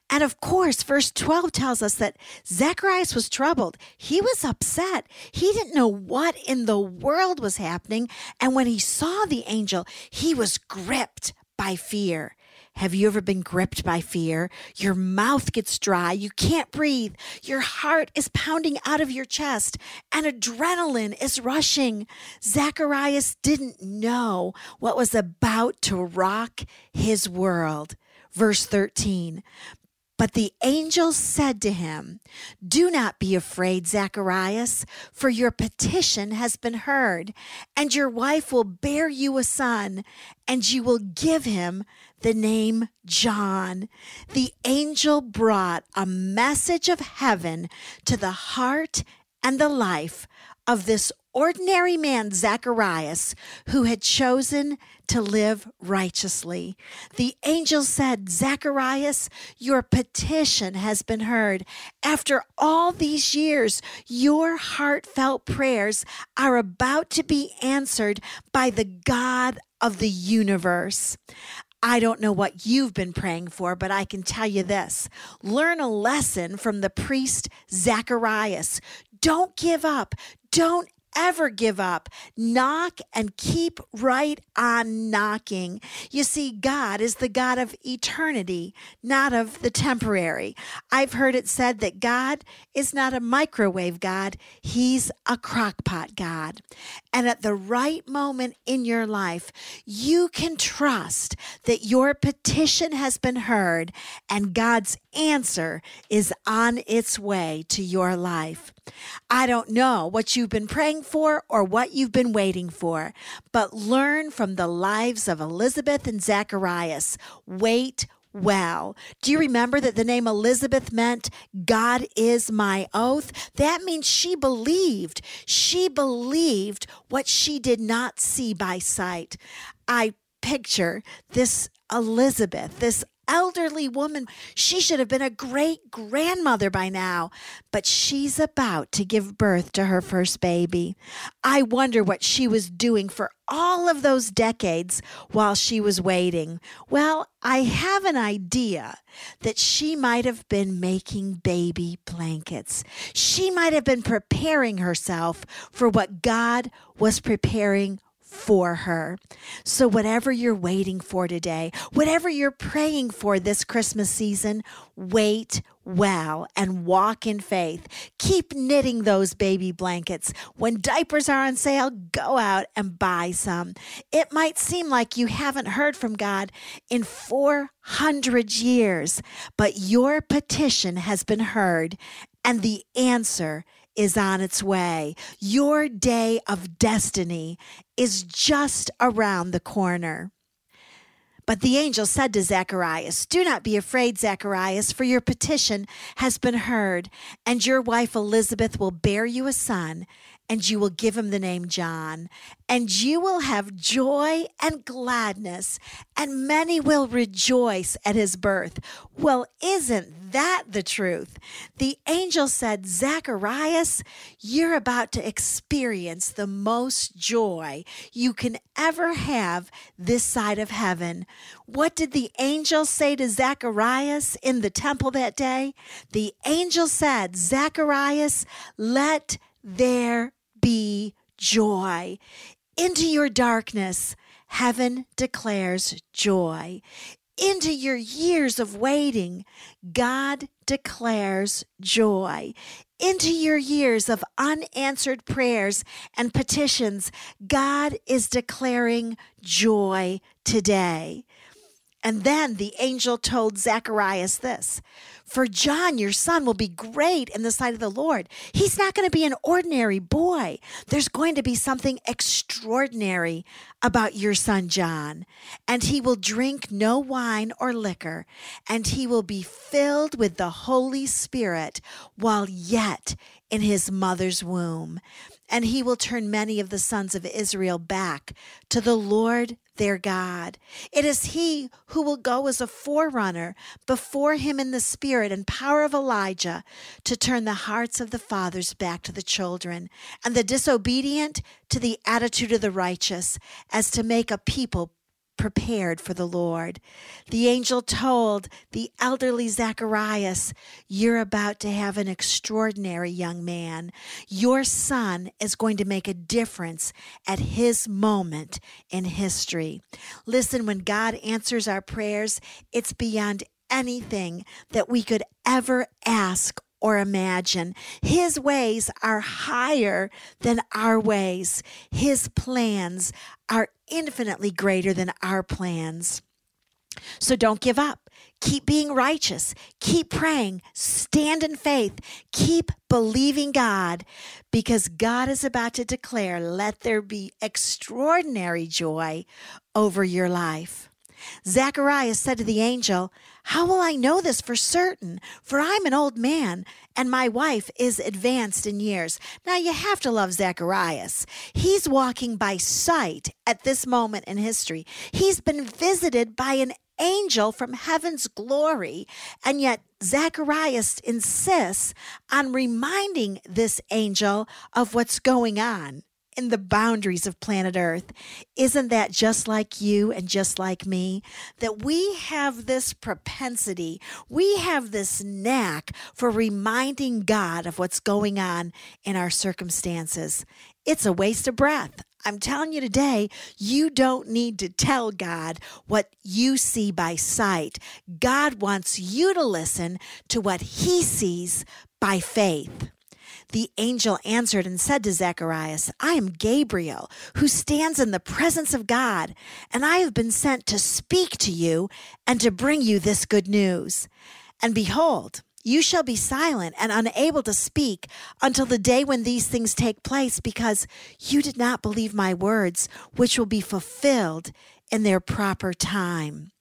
And 0.09 0.23
of 0.23 0.41
course, 0.41 0.83
verse 0.83 1.11
12 1.11 1.51
tells 1.51 1.81
us 1.81 1.95
that 1.95 2.17
Zacharias 2.45 3.15
was 3.15 3.29
troubled. 3.29 3.77
He 3.97 4.19
was 4.19 4.43
upset. 4.43 5.07
He 5.31 5.53
didn't 5.53 5.75
know 5.75 5.87
what 5.87 6.35
in 6.45 6.65
the 6.65 6.79
world 6.79 7.39
was 7.39 7.57
happening. 7.57 8.09
And 8.39 8.53
when 8.53 8.67
he 8.67 8.79
saw 8.79 9.25
the 9.25 9.43
angel, 9.47 9.85
he 10.09 10.33
was 10.33 10.57
gripped 10.57 11.33
by 11.57 11.75
fear. 11.75 12.35
Have 12.75 12.95
you 12.95 13.07
ever 13.07 13.21
been 13.21 13.41
gripped 13.41 13.83
by 13.83 14.01
fear? 14.01 14.49
Your 14.75 14.95
mouth 14.95 15.51
gets 15.51 15.77
dry, 15.77 16.13
you 16.13 16.29
can't 16.31 16.71
breathe, 16.71 17.13
your 17.43 17.59
heart 17.59 18.11
is 18.15 18.29
pounding 18.29 18.77
out 18.85 19.01
of 19.01 19.11
your 19.11 19.25
chest, 19.25 19.77
and 20.11 20.25
adrenaline 20.25 21.21
is 21.21 21.39
rushing. 21.39 22.07
Zacharias 22.43 23.35
didn't 23.43 23.81
know 23.81 24.53
what 24.79 24.97
was 24.97 25.13
about 25.13 25.79
to 25.83 25.97
rock 25.97 26.61
his 26.93 27.29
world. 27.29 27.95
Verse 28.31 28.65
13. 28.65 29.43
But 30.21 30.33
the 30.33 30.53
angel 30.63 31.13
said 31.13 31.59
to 31.63 31.71
him, 31.71 32.19
Do 32.65 32.91
not 32.91 33.17
be 33.17 33.33
afraid, 33.33 33.87
Zacharias, 33.87 34.85
for 35.11 35.29
your 35.29 35.49
petition 35.49 36.29
has 36.29 36.57
been 36.57 36.75
heard, 36.75 37.33
and 37.75 37.95
your 37.95 38.07
wife 38.07 38.51
will 38.51 38.63
bear 38.63 39.09
you 39.09 39.39
a 39.39 39.43
son, 39.43 40.03
and 40.47 40.69
you 40.69 40.83
will 40.83 40.99
give 40.99 41.45
him 41.45 41.85
the 42.21 42.33
name 42.33 42.89
John. 43.05 43.89
The 44.33 44.53
angel 44.65 45.21
brought 45.21 45.83
a 45.95 46.05
message 46.05 46.89
of 46.89 46.99
heaven 46.99 47.69
to 48.05 48.17
the 48.17 48.31
heart 48.31 49.03
and 49.43 49.59
the 49.59 49.69
life 49.69 50.27
of 50.67 50.85
this 50.85 51.11
ordinary 51.33 51.97
man, 51.97 52.31
Zacharias, 52.31 53.35
who 53.69 53.83
had 53.83 54.01
chosen 54.01 54.77
to 55.07 55.21
live 55.21 55.67
righteously. 55.81 56.77
The 57.15 57.35
angel 57.43 57.83
said, 57.83 58.29
Zacharias, 58.29 59.29
your 59.57 59.81
petition 59.81 60.75
has 60.75 61.01
been 61.01 61.21
heard. 61.21 61.65
After 62.03 62.43
all 62.57 62.91
these 62.91 63.33
years, 63.33 63.81
your 64.07 64.57
heartfelt 64.57 65.45
prayers 65.45 66.05
are 66.37 66.57
about 66.57 67.09
to 67.11 67.23
be 67.23 67.53
answered 67.61 68.19
by 68.51 68.69
the 68.69 68.85
God 68.85 69.57
of 69.81 69.99
the 69.99 70.09
universe. 70.09 71.17
I 71.83 71.99
don't 71.99 72.19
know 72.19 72.31
what 72.31 72.65
you've 72.65 72.93
been 72.93 73.11
praying 73.11 73.47
for, 73.47 73.75
but 73.75 73.89
I 73.89 74.05
can 74.05 74.21
tell 74.21 74.45
you 74.45 74.63
this 74.63 75.09
learn 75.41 75.79
a 75.79 75.89
lesson 75.89 76.57
from 76.57 76.81
the 76.81 76.89
priest 76.89 77.49
Zacharias. 77.71 78.79
Don't 79.19 79.55
give 79.55 79.83
up. 79.83 80.15
Don't 80.51 80.89
ever 81.15 81.49
give 81.49 81.79
up. 81.79 82.09
Knock 82.35 82.99
and 83.13 83.35
keep 83.37 83.79
right 83.93 84.39
on 84.55 85.09
knocking. 85.09 85.81
You 86.09 86.23
see, 86.23 86.51
God 86.51 87.01
is 87.01 87.15
the 87.15 87.29
God 87.29 87.57
of 87.57 87.75
eternity, 87.83 88.73
not 89.03 89.33
of 89.33 89.61
the 89.61 89.69
temporary. 89.69 90.55
I've 90.91 91.13
heard 91.13 91.35
it 91.35 91.47
said 91.47 91.79
that 91.79 91.99
God 91.99 92.43
is 92.73 92.93
not 92.93 93.13
a 93.13 93.19
microwave 93.19 93.99
God, 93.99 94.37
He's 94.61 95.11
a 95.25 95.37
crockpot 95.37 96.15
God. 96.15 96.61
And 97.13 97.27
at 97.27 97.41
the 97.41 97.53
right 97.53 98.07
moment 98.07 98.55
in 98.65 98.85
your 98.85 99.05
life, 99.05 99.51
you 99.85 100.29
can 100.29 100.57
trust 100.57 101.35
that 101.63 101.85
your 101.85 102.13
petition 102.13 102.91
has 102.93 103.17
been 103.17 103.35
heard 103.35 103.91
and 104.29 104.53
God's 104.53 104.97
answer 105.13 105.81
is 106.09 106.33
on 106.45 106.81
its 106.87 107.19
way 107.19 107.63
to 107.69 107.83
your 107.83 108.15
life. 108.15 108.73
I 109.29 109.47
don't 109.47 109.69
know 109.69 110.07
what 110.07 110.35
you've 110.35 110.49
been 110.49 110.67
praying 110.67 111.00
for 111.01 111.43
or 111.49 111.63
what 111.63 111.93
you've 111.93 112.11
been 112.11 112.33
waiting 112.33 112.69
for, 112.69 113.13
but 113.51 113.73
learn 113.73 114.31
from 114.31 114.55
the 114.55 114.67
lives 114.67 115.27
of 115.27 115.39
Elizabeth 115.39 116.07
and 116.07 116.21
Zacharias. 116.21 117.17
Wait 117.45 118.07
well. 118.33 118.95
Do 119.21 119.31
you 119.31 119.39
remember 119.39 119.79
that 119.81 119.95
the 119.95 120.03
name 120.03 120.27
Elizabeth 120.27 120.91
meant 120.91 121.29
God 121.65 122.05
is 122.15 122.51
my 122.51 122.87
oath? 122.93 123.51
That 123.55 123.83
means 123.83 124.07
she 124.07 124.35
believed. 124.35 125.21
She 125.45 125.89
believed 125.89 126.87
what 127.09 127.27
she 127.27 127.59
did 127.59 127.79
not 127.79 128.19
see 128.19 128.53
by 128.53 128.79
sight. 128.79 129.37
I 129.87 130.13
picture 130.41 131.03
this 131.31 131.69
Elizabeth, 131.91 132.79
this 132.79 133.03
elderly 133.31 133.87
woman. 133.87 134.27
She 134.53 134.81
should 134.81 134.99
have 134.99 135.07
been 135.07 135.21
a 135.21 135.29
great 135.29 135.89
grandmother 135.89 136.69
by 136.69 136.89
now, 136.89 137.31
but 137.71 137.85
she's 137.85 138.39
about 138.39 138.91
to 138.91 139.05
give 139.05 139.37
birth 139.37 139.71
to 139.73 139.85
her 139.85 140.01
first 140.01 140.41
baby. 140.41 140.97
I 141.43 141.61
wonder 141.61 142.03
what 142.03 142.23
she 142.23 142.47
was 142.47 142.69
doing 142.69 143.07
for 143.07 143.31
all 143.47 143.87
of 143.87 144.01
those 144.01 144.29
decades 144.31 145.01
while 145.31 145.55
she 145.55 145.79
was 145.79 146.01
waiting. 146.01 146.59
Well, 146.89 147.27
I 147.41 147.59
have 147.63 148.05
an 148.05 148.17
idea 148.17 148.97
that 149.41 149.57
she 149.57 149.95
might 149.95 150.25
have 150.25 150.47
been 150.49 150.79
making 150.79 151.35
baby 151.35 151.99
blankets. 152.05 152.83
She 153.13 153.49
might 153.49 153.73
have 153.73 153.85
been 153.85 154.03
preparing 154.03 154.77
herself 154.79 155.45
for 155.71 155.87
what 155.87 156.21
God 156.21 156.69
was 156.99 157.19
preparing 157.21 157.99
for 158.31 158.75
her. 158.75 159.17
So, 159.65 159.87
whatever 159.87 160.31
you're 160.31 160.55
waiting 160.55 160.99
for 161.01 161.27
today, 161.27 161.71
whatever 161.91 162.29
you're 162.29 162.49
praying 162.49 163.09
for 163.11 163.39
this 163.39 163.63
Christmas 163.63 164.09
season, 164.09 164.63
wait 164.95 165.61
well 165.83 166.47
and 166.55 166.85
walk 166.85 167.27
in 167.27 167.39
faith. 167.39 167.87
Keep 168.17 168.53
knitting 168.53 169.03
those 169.03 169.33
baby 169.33 169.71
blankets. 169.71 170.31
When 170.55 170.79
diapers 170.79 171.27
are 171.27 171.45
on 171.45 171.57
sale, 171.57 171.89
go 171.89 172.37
out 172.37 172.65
and 172.75 172.97
buy 172.97 173.31
some. 173.31 173.73
It 174.11 174.31
might 174.31 174.57
seem 174.57 174.89
like 174.89 175.17
you 175.17 175.27
haven't 175.27 175.69
heard 175.69 175.97
from 175.97 176.15
God 176.15 176.51
in 176.89 177.03
400 177.03 178.53
years, 178.53 179.21
but 179.57 179.77
your 179.77 180.21
petition 180.21 180.95
has 180.97 181.23
been 181.23 181.39
heard 181.39 181.97
and 182.45 182.61
the 182.61 182.83
answer 182.95 183.65
is 183.95 184.17
on 184.17 184.41
its 184.41 184.63
way. 184.63 185.15
Your 185.39 185.87
day 185.89 186.39
of 186.47 186.77
destiny 186.77 187.57
is 187.97 188.23
just 188.23 188.91
around 188.99 189.51
the 189.51 189.59
corner. 189.59 190.31
But 191.45 191.61
the 191.61 191.77
angel 191.77 192.05
said 192.05 192.33
to 192.33 192.43
Zacharias, 192.43 193.25
Do 193.25 193.43
not 193.43 193.63
be 193.63 193.75
afraid, 193.75 194.17
Zacharias, 194.17 194.91
for 194.91 195.03
your 195.03 195.21
petition 195.21 195.85
has 196.17 196.37
been 196.37 196.53
heard, 196.53 197.09
and 197.45 197.65
your 197.65 197.81
wife 197.81 198.15
Elizabeth 198.15 198.79
will 198.79 198.91
bear 198.91 199.25
you 199.25 199.47
a 199.47 199.53
son, 199.53 200.05
and 200.51 200.69
you 200.69 200.77
will 200.77 200.89
give 200.89 201.17
him 201.17 201.29
the 201.29 201.39
name 201.39 201.69
John. 201.69 202.27
And 202.67 202.93
you 202.93 203.21
will 203.21 203.39
have 203.39 203.73
joy 203.73 204.47
and 204.61 204.83
gladness, 204.83 205.79
and 206.17 206.45
many 206.45 206.77
will 206.77 207.07
rejoice 207.07 207.95
at 208.03 208.15
his 208.15 208.35
birth. 208.35 208.81
Well, 209.17 209.45
isn't 209.63 210.33
that 210.33 210.63
the 210.69 210.83
truth? 210.83 211.39
The 211.77 211.97
angel 212.05 212.49
said, 212.49 212.85
Zacharias, 212.85 214.03
you're 214.41 214.75
about 214.75 215.13
to 215.13 215.25
experience 215.25 216.27
the 216.27 216.47
most 216.47 217.15
joy 217.15 217.85
you 218.11 218.33
can 218.33 218.57
ever 218.77 219.13
have 219.13 219.71
this 219.97 220.23
side 220.23 220.59
of 220.59 220.69
heaven. 220.69 221.25
What 221.65 221.95
did 221.95 222.11
the 222.11 222.29
angel 222.39 222.83
say 222.83 223.15
to 223.15 223.29
Zacharias 223.29 224.35
in 224.43 224.59
the 224.59 224.69
temple 224.69 225.11
that 225.11 225.37
day? 225.37 225.75
The 226.11 226.33
angel 226.45 226.87
said, 226.87 227.37
Zacharias, 227.37 228.45
let 228.77 229.37
there 229.63 230.33
be 230.61 231.13
joy. 231.37 232.17
Into 232.77 233.07
your 233.07 233.29
darkness, 233.29 234.15
heaven 234.47 235.05
declares 235.15 236.01
joy. 236.13 236.81
Into 237.37 237.73
your 237.73 237.95
years 237.95 238.59
of 238.59 238.75
waiting, 238.75 239.45
God 239.93 240.47
declares 240.65 241.65
joy. 241.79 242.53
Into 242.99 243.31
your 243.31 243.57
years 243.57 244.09
of 244.09 244.23
unanswered 244.37 245.25
prayers 245.25 245.83
and 246.15 246.33
petitions, 246.33 247.11
God 247.47 247.97
is 248.05 248.29
declaring 248.29 249.17
joy 249.41 250.19
today. 250.43 251.23
And 252.03 252.23
then 252.23 252.55
the 252.55 252.73
angel 252.79 253.17
told 253.17 253.57
Zacharias 253.57 254.37
this 254.39 254.81
For 255.31 255.47
John, 255.47 255.97
your 255.97 256.11
son, 256.11 256.43
will 256.43 256.53
be 256.53 256.67
great 256.67 257.29
in 257.29 257.41
the 257.41 257.53
sight 257.53 257.73
of 257.73 257.79
the 257.79 257.87
Lord. 257.87 258.27
He's 258.51 258.77
not 258.77 258.93
going 258.93 259.07
to 259.07 259.17
be 259.17 259.23
an 259.23 259.33
ordinary 259.43 259.97
boy. 259.97 260.59
There's 260.87 261.07
going 261.07 261.35
to 261.35 261.41
be 261.41 261.55
something 261.55 261.99
extraordinary 262.05 263.45
about 263.81 264.13
your 264.13 264.33
son, 264.33 264.67
John. 264.67 265.25
And 265.69 265.83
he 265.83 266.01
will 266.01 266.17
drink 266.17 266.69
no 266.69 266.99
wine 266.99 267.53
or 267.61 267.71
liquor, 267.71 268.25
and 268.67 268.85
he 268.85 269.07
will 269.07 269.23
be 269.23 269.41
filled 269.41 270.19
with 270.19 270.35
the 270.35 270.49
Holy 270.49 271.05
Spirit 271.05 271.79
while 272.17 272.49
yet 272.49 273.15
in 273.49 273.61
his 273.61 273.89
mother's 273.89 274.43
womb. 274.43 274.99
And 275.47 275.63
he 275.63 275.81
will 275.81 275.95
turn 275.95 276.29
many 276.29 276.59
of 276.59 276.69
the 276.69 276.79
sons 276.79 277.15
of 277.15 277.25
Israel 277.25 277.79
back 277.79 278.33
to 278.67 278.81
the 278.81 278.95
Lord 278.95 279.55
their 279.81 279.97
God. 279.97 280.59
It 280.91 281.05
is 281.05 281.33
he 281.33 281.69
who 281.87 282.03
will 282.03 282.17
go 282.17 282.47
as 282.47 282.61
a 282.61 282.67
forerunner 282.67 283.55
before 283.87 284.35
him 284.35 284.59
in 284.59 284.69
the 284.69 284.79
spirit 285.21 285.31
and 285.31 285.45
power 285.45 285.83
of 285.83 285.93
Elijah 285.93 286.63
to 287.03 287.15
turn 287.15 287.45
the 287.45 287.69
hearts 287.69 288.01
of 288.01 288.09
the 288.09 288.17
fathers 288.17 288.73
back 288.73 289.03
to 289.03 289.11
the 289.11 289.21
children 289.21 289.87
and 290.25 290.33
the 290.33 290.43
disobedient 290.43 291.43
to 291.69 291.79
the 291.79 291.99
attitude 292.07 292.51
of 292.51 292.61
the 292.61 292.71
righteous, 292.71 293.37
as 293.71 293.91
to 293.91 294.01
make 294.01 294.31
a 294.31 294.39
people 294.39 294.93
prepared 295.37 296.01
for 296.01 296.13
the 296.13 296.27
Lord. 296.27 296.79
The 297.29 297.47
angel 297.47 297.81
told 297.81 298.47
the 298.71 298.91
elderly 298.99 299.47
Zacharias, 299.47 300.53
You're 300.87 301.19
about 301.19 301.59
to 301.61 301.71
have 301.71 301.97
an 301.97 302.07
extraordinary 302.07 303.09
young 303.09 303.45
man. 303.45 303.91
Your 304.27 304.63
son 304.63 305.31
is 305.39 305.55
going 305.55 305.77
to 305.77 305.85
make 305.85 306.07
a 306.07 306.13
difference 306.13 306.93
at 307.27 307.39
his 307.39 307.87
moment 307.87 308.59
in 308.89 309.05
history. 309.05 309.81
Listen, 310.25 310.65
when 310.65 310.79
God 310.79 311.15
answers 311.15 311.67
our 311.67 311.81
prayers, 311.81 312.39
it's 312.71 312.93
beyond 312.93 313.43
anything 313.71 314.45
that 314.71 314.89
we 314.89 315.01
could 315.01 315.23
ever 315.45 315.87
ask 316.05 316.61
or 316.81 316.97
imagine. 316.97 317.75
His 318.01 318.39
ways 318.39 318.89
are 319.01 319.19
higher 319.21 320.09
than 320.41 320.61
our 320.73 320.99
ways. 320.99 321.63
His 321.91 322.27
plans 322.29 323.13
are 323.49 323.69
infinitely 323.89 324.51
greater 324.51 324.93
than 324.93 325.11
our 325.23 325.43
plans. 325.43 326.21
So 327.19 327.35
don't 327.35 327.61
give 327.61 327.79
up. 327.79 328.09
Keep 328.41 328.65
being 328.65 328.93
righteous. 328.93 329.53
Keep 329.79 330.09
praying. 330.09 330.61
Stand 330.73 331.43
in 331.43 331.55
faith. 331.55 331.99
Keep 332.33 332.71
believing 332.89 333.51
God 333.51 334.03
because 334.51 334.87
God 334.87 335.29
is 335.29 335.43
about 335.43 335.73
to 335.75 335.85
declare, 335.85 336.39
let 336.39 336.81
there 336.81 337.01
be 337.01 337.31
extraordinary 337.41 338.67
joy 338.67 339.25
over 339.75 340.03
your 340.03 340.27
life. 340.27 340.89
Zacharias 341.45 342.19
said 342.19 342.39
to 342.39 342.43
the 342.43 342.61
angel, 342.61 343.13
How 343.43 343.65
will 343.65 343.79
I 343.79 343.93
know 343.93 344.21
this 344.21 344.41
for 344.41 344.55
certain? 344.55 345.19
For 345.41 345.59
I'm 345.59 345.85
an 345.85 345.93
old 345.93 346.17
man, 346.17 346.65
and 346.95 347.09
my 347.09 347.27
wife 347.27 347.69
is 347.77 347.99
advanced 347.99 348.67
in 348.67 348.79
years. 348.79 349.19
Now 349.45 349.57
you 349.57 349.73
have 349.73 349.99
to 350.01 350.11
love 350.11 350.33
Zacharias. 350.33 351.25
He's 351.53 351.89
walking 351.89 352.35
by 352.35 352.57
sight 352.57 353.29
at 353.45 353.63
this 353.63 353.87
moment 353.87 354.25
in 354.25 354.37
history. 354.37 354.85
He's 355.11 355.41
been 355.41 355.65
visited 355.65 356.35
by 356.35 356.53
an 356.53 356.73
angel 356.99 357.51
from 357.51 357.73
heaven's 357.73 358.27
glory, 358.27 359.07
and 359.43 359.59
yet 359.59 359.81
Zacharias 360.03 360.99
insists 360.99 361.93
on 362.31 362.51
reminding 362.51 363.39
this 363.47 363.81
angel 363.91 364.47
of 364.73 364.93
what's 364.93 365.19
going 365.19 365.59
on 365.59 366.03
in 366.37 366.49
the 366.49 366.57
boundaries 366.57 367.27
of 367.27 367.39
planet 367.39 367.75
Earth. 367.75 368.11
Isn't 368.55 368.89
that 368.89 369.11
just 369.11 369.47
like 369.47 369.81
you 369.81 370.11
and 370.11 370.27
just 370.27 370.59
like 370.59 370.85
me? 370.85 371.21
That 371.59 371.83
we 371.83 372.15
have 372.15 372.65
this 372.65 372.93
propensity, 372.93 373.99
we 374.29 374.57
have 374.57 374.91
this 374.91 375.23
knack 375.23 375.91
for 376.13 376.29
reminding 376.29 377.21
God 377.21 377.65
of 377.65 377.79
what's 377.79 377.99
going 377.99 378.39
on 378.39 378.73
in 379.03 379.15
our 379.15 379.29
circumstances. 379.29 380.45
It's 380.85 381.05
a 381.05 381.13
waste 381.13 381.47
of 381.47 381.55
breath. 381.55 382.03
I'm 382.25 382.39
telling 382.39 382.71
you 382.71 382.81
today, 382.81 383.29
you 383.57 383.89
don't 383.89 384.27
need 384.29 384.59
to 384.59 384.69
tell 384.69 385.11
God 385.11 385.59
what 385.87 386.09
you 386.23 386.55
see 386.55 386.91
by 386.91 387.15
sight. 387.15 387.79
God 388.19 388.61
wants 388.61 388.99
you 388.99 389.33
to 389.33 389.43
listen 389.43 389.97
to 390.29 390.39
what 390.39 390.61
he 390.61 391.01
sees 391.01 391.65
by 391.99 392.19
faith. 392.19 392.91
The 393.51 393.69
angel 393.77 394.17
answered 394.23 394.65
and 394.65 394.79
said 394.79 395.03
to 395.03 395.11
Zacharias, 395.11 395.91
I 395.99 396.13
am 396.13 396.27
Gabriel, 396.27 397.09
who 397.35 397.49
stands 397.49 397.99
in 397.99 398.11
the 398.11 398.19
presence 398.19 398.73
of 398.73 398.87
God, 398.87 399.35
and 399.71 399.85
I 399.85 399.97
have 399.97 400.13
been 400.13 400.31
sent 400.31 400.65
to 400.67 400.79
speak 400.79 401.31
to 401.39 401.51
you 401.51 401.89
and 402.25 402.39
to 402.39 402.49
bring 402.49 402.81
you 402.81 402.97
this 402.97 403.25
good 403.25 403.49
news. 403.49 404.07
And 404.61 404.73
behold, 404.73 405.41
you 405.63 405.81
shall 405.81 406.03
be 406.03 406.15
silent 406.15 406.75
and 406.79 406.93
unable 406.93 407.43
to 407.43 407.53
speak 407.53 408.07
until 408.41 408.65
the 408.65 408.77
day 408.77 409.03
when 409.03 409.23
these 409.23 409.47
things 409.47 409.75
take 409.75 410.01
place, 410.01 410.39
because 410.39 410.87
you 411.19 411.41
did 411.41 411.57
not 411.57 411.81
believe 411.81 412.13
my 412.13 412.33
words, 412.33 412.87
which 413.17 413.37
will 413.37 413.45
be 413.45 413.61
fulfilled 413.61 414.51
in 414.91 415.03
their 415.03 415.19
proper 415.19 415.73
time. 415.73 416.51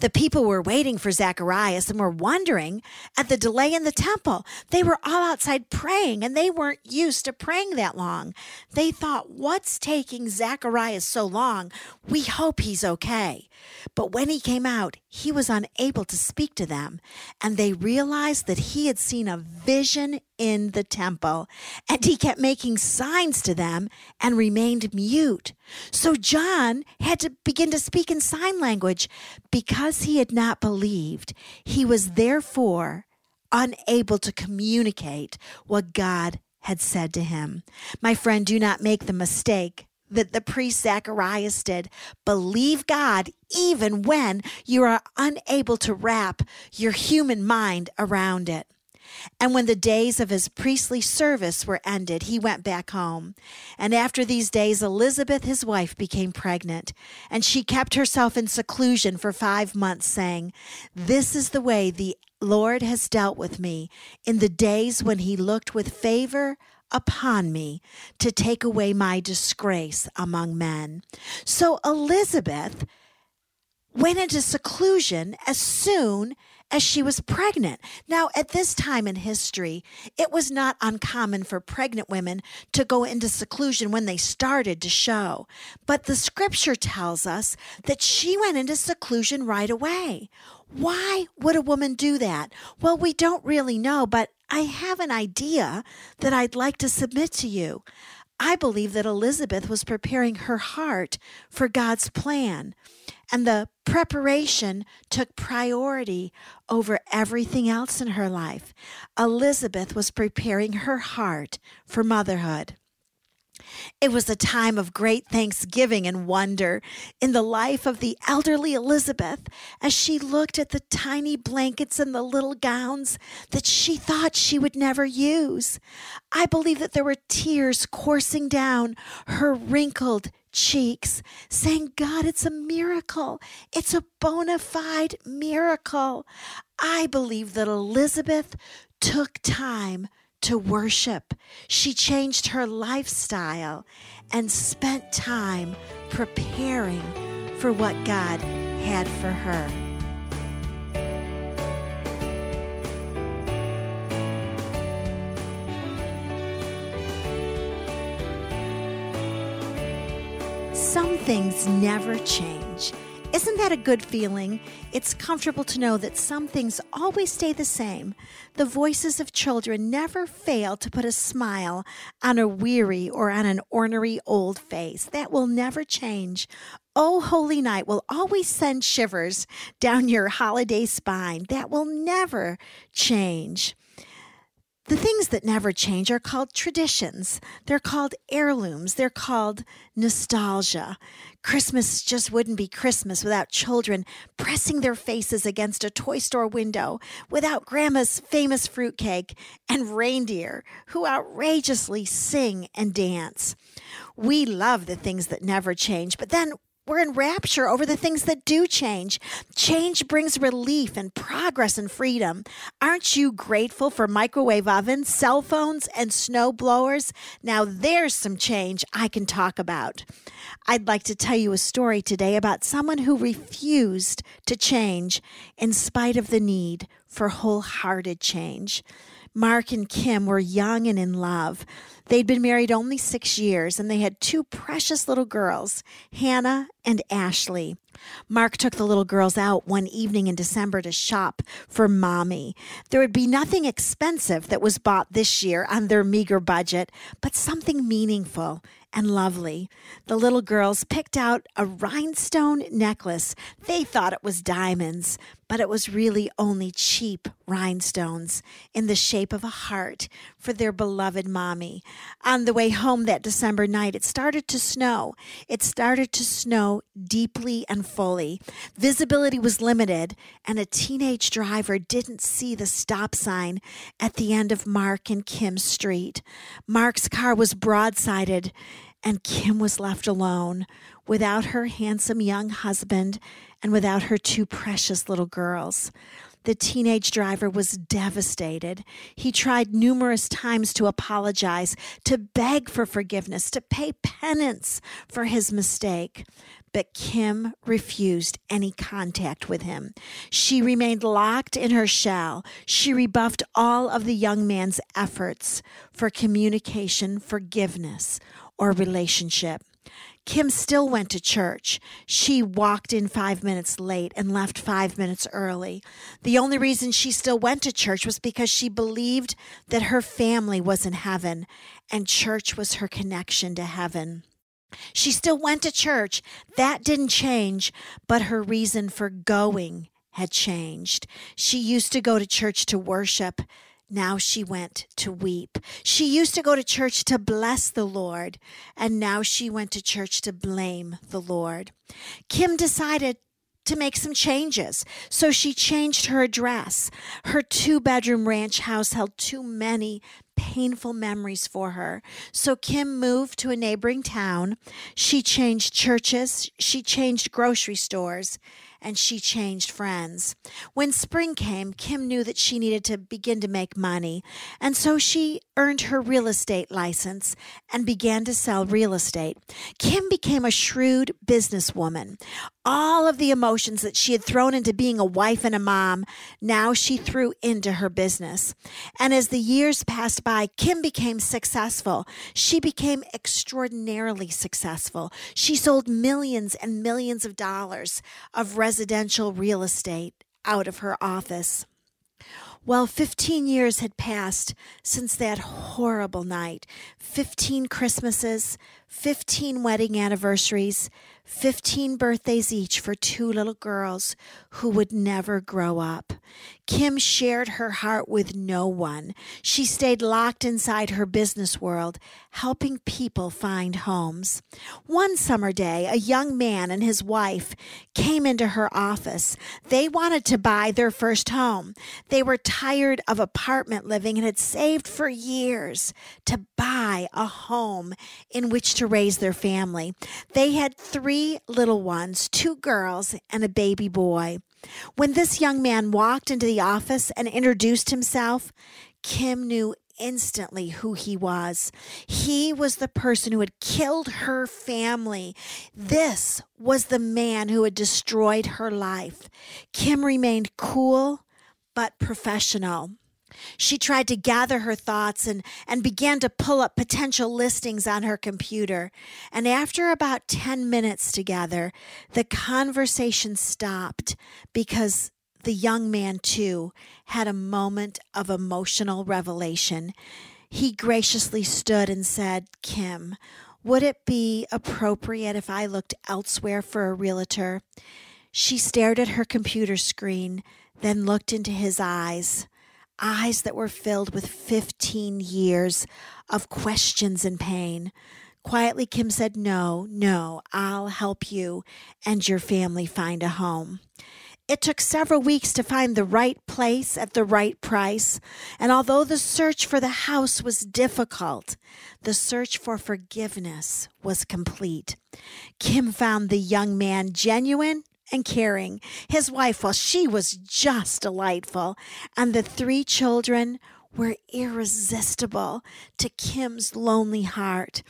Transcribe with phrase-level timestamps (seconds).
[0.00, 2.82] The people were waiting for Zacharias and were wondering
[3.16, 4.44] at the delay in the temple.
[4.70, 8.34] They were all outside praying and they weren't used to praying that long.
[8.72, 11.72] They thought, What's taking Zacharias so long?
[12.08, 13.48] We hope he's okay.
[13.94, 17.00] But when he came out, he was unable to speak to them,
[17.40, 21.46] and they realized that he had seen a vision in the temple,
[21.88, 23.88] and he kept making signs to them
[24.20, 25.52] and remained mute.
[25.92, 29.08] So John had to begin to speak in sign language
[29.52, 31.32] because he had not believed.
[31.62, 33.06] He was therefore
[33.52, 37.62] unable to communicate what God had said to him.
[38.00, 41.88] My friend, do not make the mistake that the priest Zacharias did.
[42.24, 48.66] Believe God even when you are unable to wrap your human mind around it.
[49.40, 53.34] And when the days of his priestly service were ended, he went back home.
[53.78, 56.92] And after these days, Elizabeth, his wife, became pregnant.
[57.30, 60.52] And she kept herself in seclusion for five months, saying,
[60.94, 63.88] This is the way the Lord has dealt with me
[64.24, 66.56] in the days when he looked with favor
[66.90, 67.80] upon me
[68.18, 71.02] to take away my disgrace among men.
[71.44, 72.84] So Elizabeth
[73.94, 76.34] went into seclusion as soon
[76.72, 77.80] as she was pregnant.
[78.08, 79.84] Now, at this time in history,
[80.18, 84.88] it was not uncommon for pregnant women to go into seclusion when they started to
[84.88, 85.46] show.
[85.86, 90.30] But the scripture tells us that she went into seclusion right away.
[90.74, 92.52] Why would a woman do that?
[92.80, 95.84] Well, we don't really know, but I have an idea
[96.20, 97.82] that I'd like to submit to you.
[98.40, 102.74] I believe that Elizabeth was preparing her heart for God's plan,
[103.32, 106.32] and the preparation took priority
[106.68, 108.74] over everything else in her life.
[109.18, 112.76] Elizabeth was preparing her heart for motherhood.
[114.00, 116.82] It was a time of great thanksgiving and wonder
[117.20, 119.48] in the life of the elderly Elizabeth
[119.80, 123.18] as she looked at the tiny blankets and the little gowns
[123.50, 125.78] that she thought she would never use.
[126.32, 128.96] I believe that there were tears coursing down
[129.28, 133.40] her wrinkled cheeks, saying, God, it's a miracle.
[133.74, 136.26] It's a bona fide miracle.
[136.78, 138.56] I believe that Elizabeth
[139.00, 140.08] took time
[140.42, 141.34] to worship.
[141.68, 143.86] She changed her lifestyle
[144.32, 145.76] and spent time
[146.10, 147.02] preparing
[147.58, 149.91] for what God had for her.
[160.92, 162.92] Some things never change
[163.32, 164.60] isn't that a good feeling?
[164.92, 168.14] It's comfortable to know that some things always stay the same.
[168.54, 171.86] The voices of children never fail to put a smile
[172.22, 175.06] on a weary or on an ornery old face.
[175.06, 176.46] That will never change.
[176.94, 179.46] Oh, Holy Night will always send shivers
[179.80, 181.46] down your holiday spine.
[181.48, 182.58] That will never
[182.92, 183.74] change.
[184.88, 187.40] The things that never change are called traditions.
[187.66, 188.94] They're called heirlooms.
[188.94, 189.62] They're called
[189.94, 190.98] nostalgia.
[191.42, 194.04] Christmas just wouldn't be Christmas without children
[194.36, 196.98] pressing their faces against a toy store window,
[197.30, 203.54] without Grandma's famous fruitcake and reindeer who outrageously sing and dance.
[204.16, 206.52] We love the things that never change, but then
[206.86, 209.20] we're in rapture over the things that do change.
[209.54, 212.42] Change brings relief and progress and freedom.
[212.80, 217.12] Aren't you grateful for microwave ovens, cell phones, and snow blowers?
[217.42, 220.04] Now there's some change I can talk about.
[220.66, 225.22] I'd like to tell you a story today about someone who refused to change
[225.56, 228.82] in spite of the need for wholehearted change.
[229.34, 231.64] Mark and Kim were young and in love.
[232.06, 237.00] They'd been married only six years and they had two precious little girls, Hannah and
[237.10, 237.76] Ashley.
[238.28, 242.54] Mark took the little girls out one evening in December to shop for mommy.
[242.90, 246.90] There would be nothing expensive that was bought this year on their meager budget,
[247.20, 249.70] but something meaningful and lovely.
[250.06, 253.34] The little girls picked out a rhinestone necklace.
[253.66, 255.18] They thought it was diamonds,
[255.52, 260.72] but it was really only cheap rhinestones in the shape of a heart for their
[260.72, 261.82] beloved mommy.
[262.24, 265.14] On the way home that December night, it started to snow.
[265.48, 268.40] It started to snow deeply and fully.
[268.78, 273.60] Visibility was limited, and a teenage driver didn't see the stop sign
[274.00, 276.22] at the end of Mark and Kim street.
[276.66, 278.52] Mark's car was broadsided
[279.04, 280.64] and Kim was left alone
[281.06, 283.18] without her handsome young husband
[283.62, 285.92] and without her two precious little girls.
[286.44, 288.84] The teenage driver was devastated.
[289.14, 295.52] He tried numerous times to apologize, to beg for forgiveness, to pay penance for his
[295.52, 296.24] mistake.
[296.72, 299.94] But Kim refused any contact with him.
[300.30, 302.44] She remained locked in her shell.
[302.66, 308.18] She rebuffed all of the young man's efforts for communication, forgiveness,
[308.58, 309.62] or relationship.
[310.24, 311.80] Kim still went to church.
[312.06, 315.82] She walked in five minutes late and left five minutes early.
[316.22, 319.34] The only reason she still went to church was because she believed
[319.68, 321.46] that her family was in heaven
[321.90, 324.22] and church was her connection to heaven.
[324.92, 326.22] She still went to church.
[326.56, 327.72] That didn't change,
[328.06, 331.06] but her reason for going had changed.
[331.34, 333.42] She used to go to church to worship.
[333.94, 335.58] Now she went to weep.
[335.82, 338.38] She used to go to church to bless the Lord,
[338.74, 341.72] and now she went to church to blame the Lord.
[342.30, 343.18] Kim decided
[343.66, 344.84] to make some changes.
[345.08, 346.90] So she changed her address.
[347.26, 350.00] Her two bedroom ranch house held too many
[350.36, 352.02] painful memories for her.
[352.32, 354.56] So Kim moved to a neighboring town.
[354.94, 358.38] She changed churches, she changed grocery stores,
[358.82, 360.34] and she changed friends.
[360.74, 364.22] When spring came, Kim knew that she needed to begin to make money,
[364.60, 367.36] and so she earned her real estate license
[367.72, 369.38] and began to sell real estate.
[369.78, 372.20] Kim became a shrewd businesswoman.
[372.64, 376.04] All of the emotions that she had thrown into being a wife and a mom,
[376.40, 378.54] now she threw into her business.
[379.00, 382.06] And as the years passed by, Kim became successful.
[382.34, 385.10] She became extraordinarily successful.
[385.34, 388.00] She sold millions and millions of dollars
[388.32, 391.66] of residential real estate out of her office.
[392.64, 396.64] Well, 15 years had passed since that horrible night.
[397.00, 398.56] 15 Christmases,
[398.92, 400.90] 15 wedding anniversaries,
[401.24, 404.14] 15 birthdays each for two little girls
[404.50, 406.12] who would never grow up.
[406.66, 409.14] Kim shared her heart with no one.
[409.40, 411.98] She stayed locked inside her business world,
[412.30, 414.42] helping people find homes.
[414.86, 417.54] One summer day, a young man and his wife
[417.94, 419.36] came into her office.
[419.68, 421.74] They wanted to buy their first home.
[422.08, 425.92] They were tired of apartment living and had saved for years
[426.26, 427.94] to buy a home
[428.30, 429.94] in which to raise their family.
[430.34, 434.38] They had three little ones two girls and a baby boy.
[434.96, 438.52] When this young man walked into the office and introduced himself,
[439.02, 441.70] Kim knew instantly who he was.
[442.06, 445.34] He was the person who had killed her family.
[445.74, 449.28] This was the man who had destroyed her life.
[449.72, 451.24] Kim remained cool
[451.74, 452.90] but professional.
[453.56, 458.02] She tried to gather her thoughts and, and began to pull up potential listings on
[458.02, 458.90] her computer.
[459.30, 461.72] And after about 10 minutes together,
[462.12, 464.16] the conversation stopped
[464.52, 465.10] because
[465.44, 466.72] the young man, too,
[467.06, 469.92] had a moment of emotional revelation.
[470.48, 473.16] He graciously stood and said, Kim,
[473.64, 477.62] would it be appropriate if I looked elsewhere for a realtor?
[478.30, 480.42] She stared at her computer screen,
[480.80, 482.46] then looked into his eyes
[483.02, 485.86] eyes that were filled with 15 years
[486.30, 487.92] of questions and pain.
[488.44, 491.64] Quietly, Kim said, No, no, I'll help you
[492.06, 493.80] and your family find a home.
[494.48, 498.20] It took several weeks to find the right place at the right price.
[498.58, 501.56] And although the search for the house was difficult,
[502.02, 504.96] the search for forgiveness was complete.
[505.60, 508.80] Kim found the young man genuine and caring.
[509.08, 511.76] His wife, well, she was just delightful.
[512.16, 513.58] And the three children
[513.96, 515.62] were irresistible
[515.98, 517.82] to Kim's lonely heart.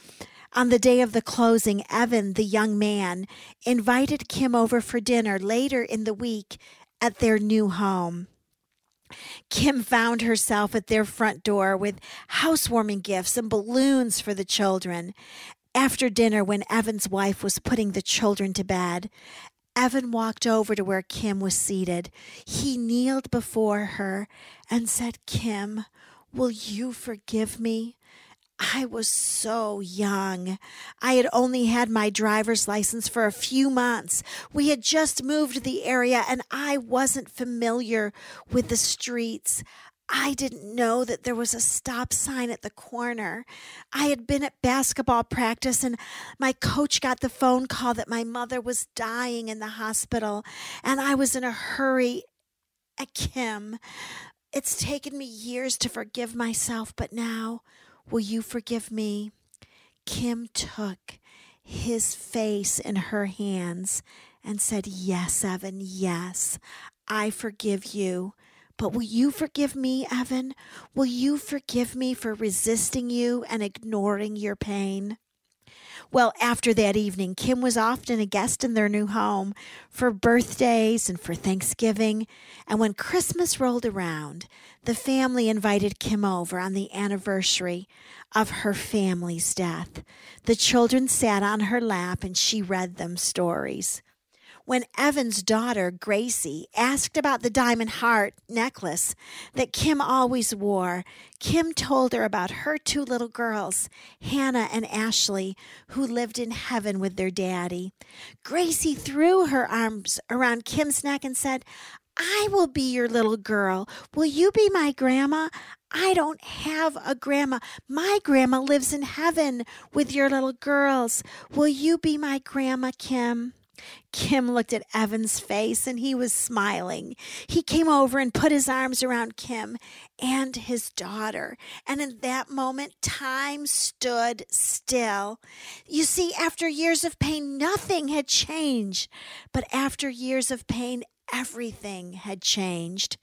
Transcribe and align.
On 0.54 0.68
the 0.68 0.78
day 0.78 1.00
of 1.00 1.12
the 1.12 1.22
closing, 1.22 1.82
Evan, 1.90 2.34
the 2.34 2.44
young 2.44 2.78
man, 2.78 3.26
invited 3.64 4.28
Kim 4.28 4.54
over 4.54 4.80
for 4.80 5.00
dinner 5.00 5.38
later 5.38 5.82
in 5.82 6.04
the 6.04 6.14
week 6.14 6.58
at 7.00 7.18
their 7.18 7.38
new 7.38 7.70
home. 7.70 8.28
Kim 9.50 9.82
found 9.82 10.22
herself 10.22 10.74
at 10.74 10.86
their 10.86 11.04
front 11.04 11.42
door 11.42 11.76
with 11.76 12.00
housewarming 12.28 13.00
gifts 13.00 13.36
and 13.36 13.48
balloons 13.48 14.20
for 14.20 14.34
the 14.34 14.44
children. 14.44 15.14
After 15.74 16.10
dinner, 16.10 16.44
when 16.44 16.64
Evan's 16.68 17.08
wife 17.08 17.42
was 17.42 17.58
putting 17.58 17.92
the 17.92 18.02
children 18.02 18.52
to 18.54 18.64
bed, 18.64 19.08
Evan 19.74 20.10
walked 20.10 20.46
over 20.46 20.74
to 20.74 20.84
where 20.84 21.02
Kim 21.02 21.40
was 21.40 21.56
seated. 21.56 22.10
He 22.44 22.76
kneeled 22.76 23.30
before 23.30 23.84
her 23.96 24.28
and 24.70 24.88
said, 24.88 25.24
Kim, 25.26 25.86
will 26.32 26.50
you 26.50 26.92
forgive 26.92 27.58
me? 27.58 27.96
I 28.74 28.84
was 28.84 29.08
so 29.08 29.80
young. 29.80 30.58
I 31.00 31.14
had 31.14 31.26
only 31.32 31.66
had 31.66 31.88
my 31.88 32.10
driver's 32.10 32.68
license 32.68 33.08
for 33.08 33.26
a 33.26 33.32
few 33.32 33.70
months. 33.70 34.22
We 34.52 34.68
had 34.68 34.82
just 34.82 35.24
moved 35.24 35.54
to 35.54 35.60
the 35.60 35.84
area 35.84 36.24
and 36.28 36.42
I 36.50 36.76
wasn't 36.76 37.28
familiar 37.28 38.12
with 38.52 38.68
the 38.68 38.76
streets. 38.76 39.64
I 40.14 40.34
didn't 40.34 40.74
know 40.74 41.04
that 41.04 41.24
there 41.24 41.34
was 41.34 41.54
a 41.54 41.60
stop 41.60 42.12
sign 42.12 42.50
at 42.50 42.62
the 42.62 42.70
corner. 42.70 43.46
I 43.92 44.06
had 44.06 44.26
been 44.26 44.44
at 44.44 44.60
basketball 44.60 45.24
practice 45.24 45.82
and 45.82 45.98
my 46.38 46.52
coach 46.52 47.00
got 47.00 47.20
the 47.20 47.30
phone 47.30 47.66
call 47.66 47.94
that 47.94 48.08
my 48.08 48.22
mother 48.22 48.60
was 48.60 48.86
dying 48.94 49.48
in 49.48 49.58
the 49.58 49.68
hospital 49.68 50.44
and 50.84 51.00
I 51.00 51.14
was 51.14 51.34
in 51.34 51.44
a 51.44 51.50
hurry. 51.50 52.24
At 52.98 53.14
Kim, 53.14 53.78
it's 54.52 54.76
taken 54.76 55.16
me 55.16 55.24
years 55.24 55.78
to 55.78 55.88
forgive 55.88 56.34
myself, 56.34 56.94
but 56.94 57.10
now 57.10 57.62
Will 58.10 58.20
you 58.20 58.42
forgive 58.42 58.90
me? 58.90 59.32
Kim 60.04 60.48
took 60.52 61.18
his 61.62 62.14
face 62.14 62.78
in 62.78 62.96
her 62.96 63.26
hands 63.26 64.02
and 64.44 64.60
said, 64.60 64.86
Yes, 64.86 65.44
Evan, 65.44 65.78
yes, 65.80 66.58
I 67.08 67.30
forgive 67.30 67.94
you. 67.94 68.34
But 68.82 68.94
will 68.94 69.02
you 69.02 69.30
forgive 69.30 69.76
me, 69.76 70.08
Evan? 70.10 70.56
Will 70.92 71.06
you 71.06 71.38
forgive 71.38 71.94
me 71.94 72.14
for 72.14 72.34
resisting 72.34 73.10
you 73.10 73.44
and 73.48 73.62
ignoring 73.62 74.34
your 74.34 74.56
pain? 74.56 75.18
Well, 76.10 76.32
after 76.40 76.74
that 76.74 76.96
evening, 76.96 77.36
Kim 77.36 77.60
was 77.60 77.76
often 77.76 78.18
a 78.18 78.26
guest 78.26 78.64
in 78.64 78.74
their 78.74 78.88
new 78.88 79.06
home 79.06 79.54
for 79.88 80.10
birthdays 80.10 81.08
and 81.08 81.20
for 81.20 81.32
Thanksgiving. 81.32 82.26
And 82.66 82.80
when 82.80 82.94
Christmas 82.94 83.60
rolled 83.60 83.86
around, 83.86 84.48
the 84.82 84.96
family 84.96 85.48
invited 85.48 86.00
Kim 86.00 86.24
over 86.24 86.58
on 86.58 86.72
the 86.72 86.92
anniversary 86.92 87.86
of 88.34 88.50
her 88.50 88.74
family's 88.74 89.54
death. 89.54 90.02
The 90.46 90.56
children 90.56 91.06
sat 91.06 91.44
on 91.44 91.60
her 91.60 91.80
lap 91.80 92.24
and 92.24 92.36
she 92.36 92.62
read 92.62 92.96
them 92.96 93.16
stories. 93.16 94.02
When 94.64 94.84
Evan's 94.98 95.42
daughter, 95.42 95.90
Gracie, 95.90 96.66
asked 96.76 97.16
about 97.16 97.42
the 97.42 97.50
diamond 97.50 97.90
heart 97.90 98.34
necklace 98.48 99.14
that 99.54 99.72
Kim 99.72 100.00
always 100.00 100.54
wore, 100.54 101.04
Kim 101.40 101.72
told 101.74 102.12
her 102.12 102.24
about 102.24 102.50
her 102.64 102.78
two 102.78 103.02
little 103.04 103.28
girls, 103.28 103.88
Hannah 104.22 104.68
and 104.72 104.86
Ashley, 104.86 105.56
who 105.88 106.06
lived 106.06 106.38
in 106.38 106.52
heaven 106.52 107.00
with 107.00 107.16
their 107.16 107.30
daddy. 107.30 107.92
Gracie 108.44 108.94
threw 108.94 109.46
her 109.48 109.68
arms 109.70 110.20
around 110.30 110.64
Kim's 110.64 111.04
neck 111.04 111.24
and 111.24 111.36
said, 111.36 111.64
I 112.16 112.48
will 112.52 112.68
be 112.68 112.92
your 112.92 113.08
little 113.08 113.38
girl. 113.38 113.88
Will 114.14 114.26
you 114.26 114.52
be 114.52 114.70
my 114.70 114.92
grandma? 114.92 115.48
I 115.92 116.14
don't 116.14 116.42
have 116.44 116.96
a 117.04 117.14
grandma. 117.14 117.58
My 117.88 118.20
grandma 118.24 118.60
lives 118.60 118.92
in 118.92 119.02
heaven 119.02 119.64
with 119.94 120.12
your 120.12 120.30
little 120.30 120.52
girls. 120.52 121.22
Will 121.54 121.68
you 121.68 121.98
be 121.98 122.18
my 122.18 122.38
grandma, 122.38 122.92
Kim? 122.98 123.54
Kim 124.12 124.52
looked 124.52 124.72
at 124.72 124.84
Evan's 124.92 125.40
face 125.40 125.86
and 125.86 125.98
he 125.98 126.14
was 126.14 126.32
smiling. 126.32 127.16
He 127.46 127.62
came 127.62 127.88
over 127.88 128.18
and 128.18 128.32
put 128.32 128.52
his 128.52 128.68
arms 128.68 129.02
around 129.02 129.36
Kim 129.36 129.76
and 130.20 130.54
his 130.54 130.90
daughter. 130.90 131.56
And 131.86 132.00
in 132.00 132.18
that 132.20 132.50
moment, 132.50 132.94
time 133.00 133.66
stood 133.66 134.44
still. 134.50 135.40
You 135.86 136.04
see, 136.04 136.32
after 136.38 136.68
years 136.68 137.04
of 137.04 137.18
pain, 137.18 137.56
nothing 137.56 138.08
had 138.08 138.26
changed. 138.26 139.08
But 139.52 139.64
after 139.72 140.08
years 140.10 140.50
of 140.50 140.66
pain, 140.66 141.04
everything 141.32 142.12
had 142.14 142.42
changed. 142.42 143.16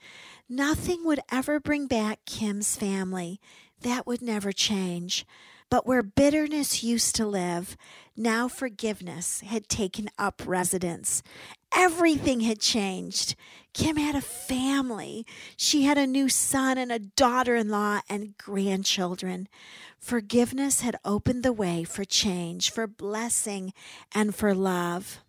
Nothing 0.49 1.05
would 1.05 1.19
ever 1.31 1.59
bring 1.59 1.85
back 1.85 2.19
Kim's 2.25 2.75
family. 2.75 3.39
That 3.81 4.07
would 4.07 4.21
never 4.21 4.51
change. 4.51 5.25
But 5.69 5.85
where 5.85 6.01
bitterness 6.01 6.83
used 6.83 7.15
to 7.15 7.27
live, 7.27 7.77
now 8.17 8.47
forgiveness 8.47 9.41
had 9.41 9.69
taken 9.69 10.09
up 10.17 10.41
residence. 10.45 11.21
Everything 11.71 12.39
had 12.39 12.59
changed. 12.59 13.35
Kim 13.73 13.95
had 13.95 14.15
a 14.15 14.21
family. 14.21 15.25
She 15.55 15.83
had 15.83 15.99
a 15.99 16.07
new 16.07 16.27
son 16.27 16.79
and 16.79 16.91
a 16.91 16.97
daughter 16.97 17.55
in 17.55 17.69
law 17.69 18.01
and 18.09 18.35
grandchildren. 18.37 19.47
Forgiveness 19.99 20.81
had 20.81 20.97
opened 21.05 21.43
the 21.43 21.53
way 21.53 21.83
for 21.83 22.03
change, 22.03 22.71
for 22.71 22.87
blessing, 22.87 23.71
and 24.11 24.33
for 24.33 24.55
love. 24.55 25.19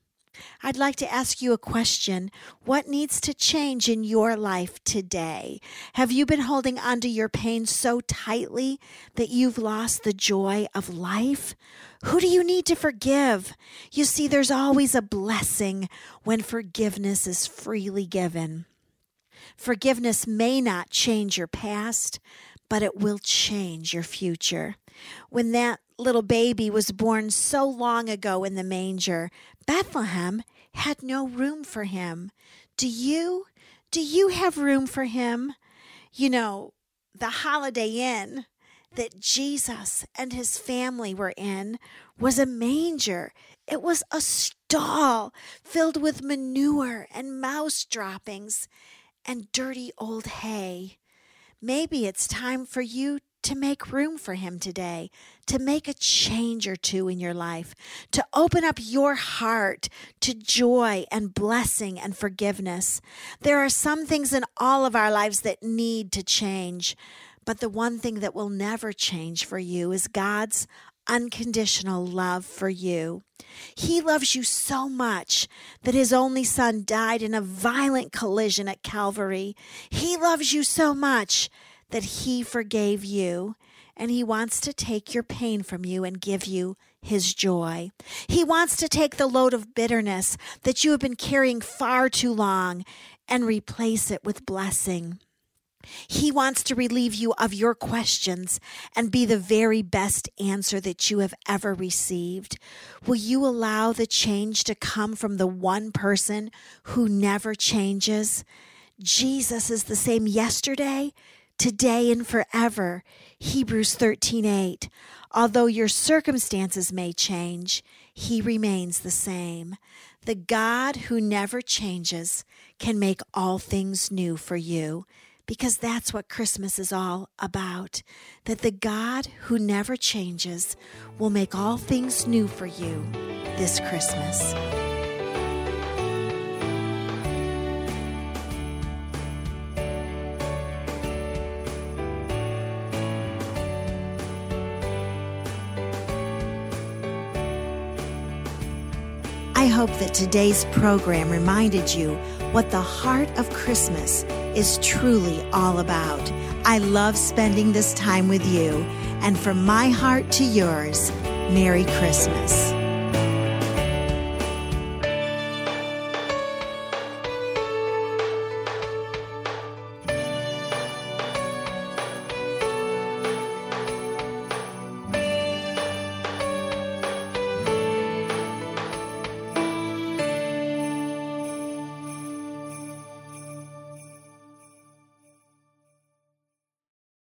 I'd 0.63 0.77
like 0.77 0.97
to 0.97 1.13
ask 1.13 1.43
you 1.43 1.53
a 1.53 1.59
question. 1.59 2.31
What 2.65 2.87
needs 2.87 3.21
to 3.23 3.35
change 3.35 3.89
in 3.89 4.05
your 4.05 4.37
life 4.37 4.83
today? 4.85 5.61
Have 5.95 6.13
you 6.13 6.27
been 6.27 6.41
holding 6.41 6.79
onto 6.79 7.09
your 7.09 7.29
pain 7.29 7.67
so 7.67 8.01
tightly 8.01 8.79
that 9.17 9.31
you've 9.31 9.59
lost 9.59 10.03
the 10.03 10.13
joy 10.13 10.67
of 10.75 10.89
life? 10.89 11.55
Who 12.05 12.21
do 12.21 12.29
you 12.29 12.45
need 12.45 12.67
to 12.67 12.75
forgive? 12.75 13.55
You 13.93 14.05
see, 14.05 14.29
there's 14.29 14.51
always 14.51 14.95
a 14.95 15.03
blessing 15.03 15.89
when 16.25 16.43
forgiveness 16.43 17.27
is 17.27 17.47
freely 17.47 18.07
given. 18.07 18.67
Forgiveness 19.57 20.27
may 20.27 20.61
not 20.61 20.91
change 20.91 21.37
your 21.37 21.47
past, 21.47 22.21
but 22.69 22.83
it 22.83 22.97
will 22.97 23.19
change 23.19 23.93
your 23.93 24.05
future. 24.05 24.77
When 25.29 25.53
that 25.53 25.81
little 25.99 26.23
baby 26.23 26.71
was 26.71 26.93
born 26.93 27.31
so 27.31 27.69
long 27.69 28.09
ago 28.09 28.45
in 28.45 28.55
the 28.55 28.65
manger, 28.65 29.31
Bethlehem 29.67 30.43
had 30.75 31.03
no 31.03 31.27
room 31.27 31.65
for 31.65 31.85
him. 31.85 32.31
Do 32.77 32.89
you? 32.89 33.47
Do 33.91 34.01
you 34.01 34.29
have 34.29 34.57
room 34.57 34.87
for 34.87 35.05
him? 35.05 35.55
You 36.13 36.31
know, 36.31 36.75
the 37.15 37.29
Holiday 37.29 37.89
Inn 37.89 38.47
that 38.95 39.21
Jesus 39.21 40.05
and 40.17 40.33
his 40.33 40.59
family 40.59 41.15
were 41.15 41.35
in 41.37 41.79
was 42.19 42.39
a 42.39 42.47
manger. 42.47 43.33
It 43.67 43.83
was 43.83 44.03
a 44.11 44.21
stall 44.21 45.33
filled 45.63 46.01
with 46.01 46.23
manure 46.23 47.07
and 47.13 47.41
mouse 47.41 47.85
droppings 47.85 48.69
and 49.25 49.51
dirty 49.53 49.93
old 49.99 50.27
hay. 50.27 50.99
Maybe 51.63 52.07
it's 52.07 52.27
time 52.27 52.67
for 52.67 52.81
you 52.81 53.21
to 53.43 53.55
make 53.55 53.93
room 53.93 54.19
for 54.19 54.35
Him 54.35 54.59
today, 54.59 55.11
to 55.47 55.59
make 55.59 55.89
a 55.89 55.95
change 55.95 56.69
or 56.69 56.77
two 56.77 57.09
in 57.09 57.19
your 57.19 57.35
life, 57.35 57.75
to 58.13 58.25
open 58.33 58.65
up 58.65 58.79
your 58.81 59.15
heart 59.15 59.89
to 60.21 60.35
joy 60.35 61.05
and 61.11 61.35
blessing 61.35 61.99
and 61.99 62.17
forgiveness. 62.17 63.01
There 63.41 63.59
are 63.59 63.69
some 63.69 64.07
things 64.07 64.33
in 64.33 64.45
all 64.57 64.85
of 64.85 64.97
our 64.97 65.11
lives 65.11 65.41
that 65.43 65.63
need 65.63 66.13
to 66.13 66.23
change, 66.23 66.97
but 67.45 67.61
the 67.61 67.69
one 67.69 67.99
thing 67.99 68.21
that 68.21 68.35
will 68.35 68.51
never 68.51 68.93
change 68.93 69.45
for 69.45 69.59
you 69.59 69.93
is 69.93 70.09
God's 70.09 70.67
unconditional 71.07 72.07
love 72.07 72.45
for 72.45 72.69
you. 72.69 73.23
He 73.75 74.01
loves 74.01 74.35
you 74.35 74.43
so 74.43 74.89
much 74.89 75.49
that 75.83 75.95
his 75.95 76.13
only 76.13 76.45
son 76.45 76.85
died 76.85 77.23
in 77.23 77.35
a 77.35 77.41
violent 77.41 78.13
collision 78.13 78.69
at 78.69 78.83
Calvary. 78.83 79.57
He 79.89 80.17
loves 80.17 80.53
you 80.53 80.63
so 80.63 80.95
much 80.95 81.51
that 81.91 82.05
He 82.05 82.43
forgave 82.43 83.05
you, 83.05 83.57
and 83.97 84.11
He 84.11 84.25
wants 84.25 84.61
to 84.63 84.73
take 84.73 85.15
your 85.15 85.23
pain 85.23 85.63
from 85.63 85.85
you 85.85 86.05
and 86.05 86.21
give 86.21 86.47
you 86.47 86.77
His 87.03 87.35
joy. 87.35 87.91
He 88.29 88.45
wants 88.45 88.77
to 88.77 88.89
take 88.89 89.17
the 89.17 89.27
load 89.27 89.55
of 89.55 89.75
bitterness 89.75 90.37
that 90.63 90.85
you 90.85 90.91
have 90.93 91.01
been 91.01 91.17
carrying 91.17 91.61
far 91.61 92.09
too 92.09 92.33
long 92.33 92.85
and 93.29 93.45
replace 93.45 94.11
it 94.11 94.25
with 94.25 94.47
blessing. 94.47 95.19
He 96.09 96.31
wants 96.31 96.63
to 96.65 96.75
relieve 96.75 97.15
you 97.15 97.33
of 97.39 97.55
your 97.55 97.75
questions 97.75 98.61
and 98.95 99.11
be 99.11 99.25
the 99.25 99.39
very 99.39 99.81
best 99.81 100.29
answer 100.39 100.79
that 100.81 101.11
you 101.11 101.21
have 101.21 101.33
ever 101.49 101.73
received. 101.73 102.59
Will 103.07 103.17
you 103.17 103.47
allow 103.47 103.93
the 103.93 104.07
change 104.07 104.65
to 104.65 104.75
come 104.75 105.17
from 105.17 105.39
the 105.39 105.47
one 105.47 105.91
person 105.91 106.51
who 106.85 107.09
never 107.09 107.55
changes? 107.55 108.45
Jesus 109.03 109.71
is 109.71 109.85
the 109.85 109.97
same 109.97 110.27
yesterday, 110.27 111.15
today, 111.61 112.11
and 112.11 112.27
forever. 112.27 113.05
Hebrews 113.39 113.95
13 113.95 114.47
8. 114.47 114.89
Although 115.33 115.67
your 115.67 115.89
circumstances 115.89 116.91
may 116.91 117.13
change, 117.13 117.85
he 118.15 118.41
remains 118.41 119.01
the 119.01 119.11
same. 119.11 119.77
The 120.25 120.35
God 120.35 120.97
who 120.97 121.21
never 121.21 121.61
changes 121.61 122.47
can 122.79 122.99
make 122.99 123.21
all 123.35 123.59
things 123.59 124.11
new 124.11 124.39
for 124.39 124.57
you 124.57 125.05
because 125.45 125.77
that's 125.77 126.15
what 126.15 126.31
Christmas 126.31 126.79
is 126.79 126.93
all 126.93 127.29
about. 127.39 128.03
That 128.47 128.61
the 128.61 128.71
God 128.71 129.27
who 129.43 129.59
never 129.59 129.97
changes 129.97 130.77
will 131.19 131.31
make 131.31 131.55
all 131.55 131.77
things 131.77 132.27
new 132.27 132.49
for 132.49 132.67
you 132.67 133.07
this 133.59 133.81
Christmas. 133.81 134.55
Hope 149.81 149.99
that 149.99 150.13
today's 150.13 150.67
program 150.73 151.31
reminded 151.31 151.95
you 151.95 152.15
what 152.53 152.71
the 152.71 152.79
heart 152.83 153.31
of 153.39 153.49
Christmas 153.49 154.25
is 154.55 154.77
truly 154.83 155.43
all 155.55 155.79
about. 155.79 156.31
I 156.67 156.77
love 156.77 157.17
spending 157.17 157.73
this 157.73 157.95
time 157.95 158.29
with 158.29 158.47
you, 158.47 158.85
and 159.23 159.39
from 159.39 159.65
my 159.65 159.89
heart 159.89 160.31
to 160.33 160.45
yours, 160.45 161.11
Merry 161.25 161.85
Christmas. 161.85 162.80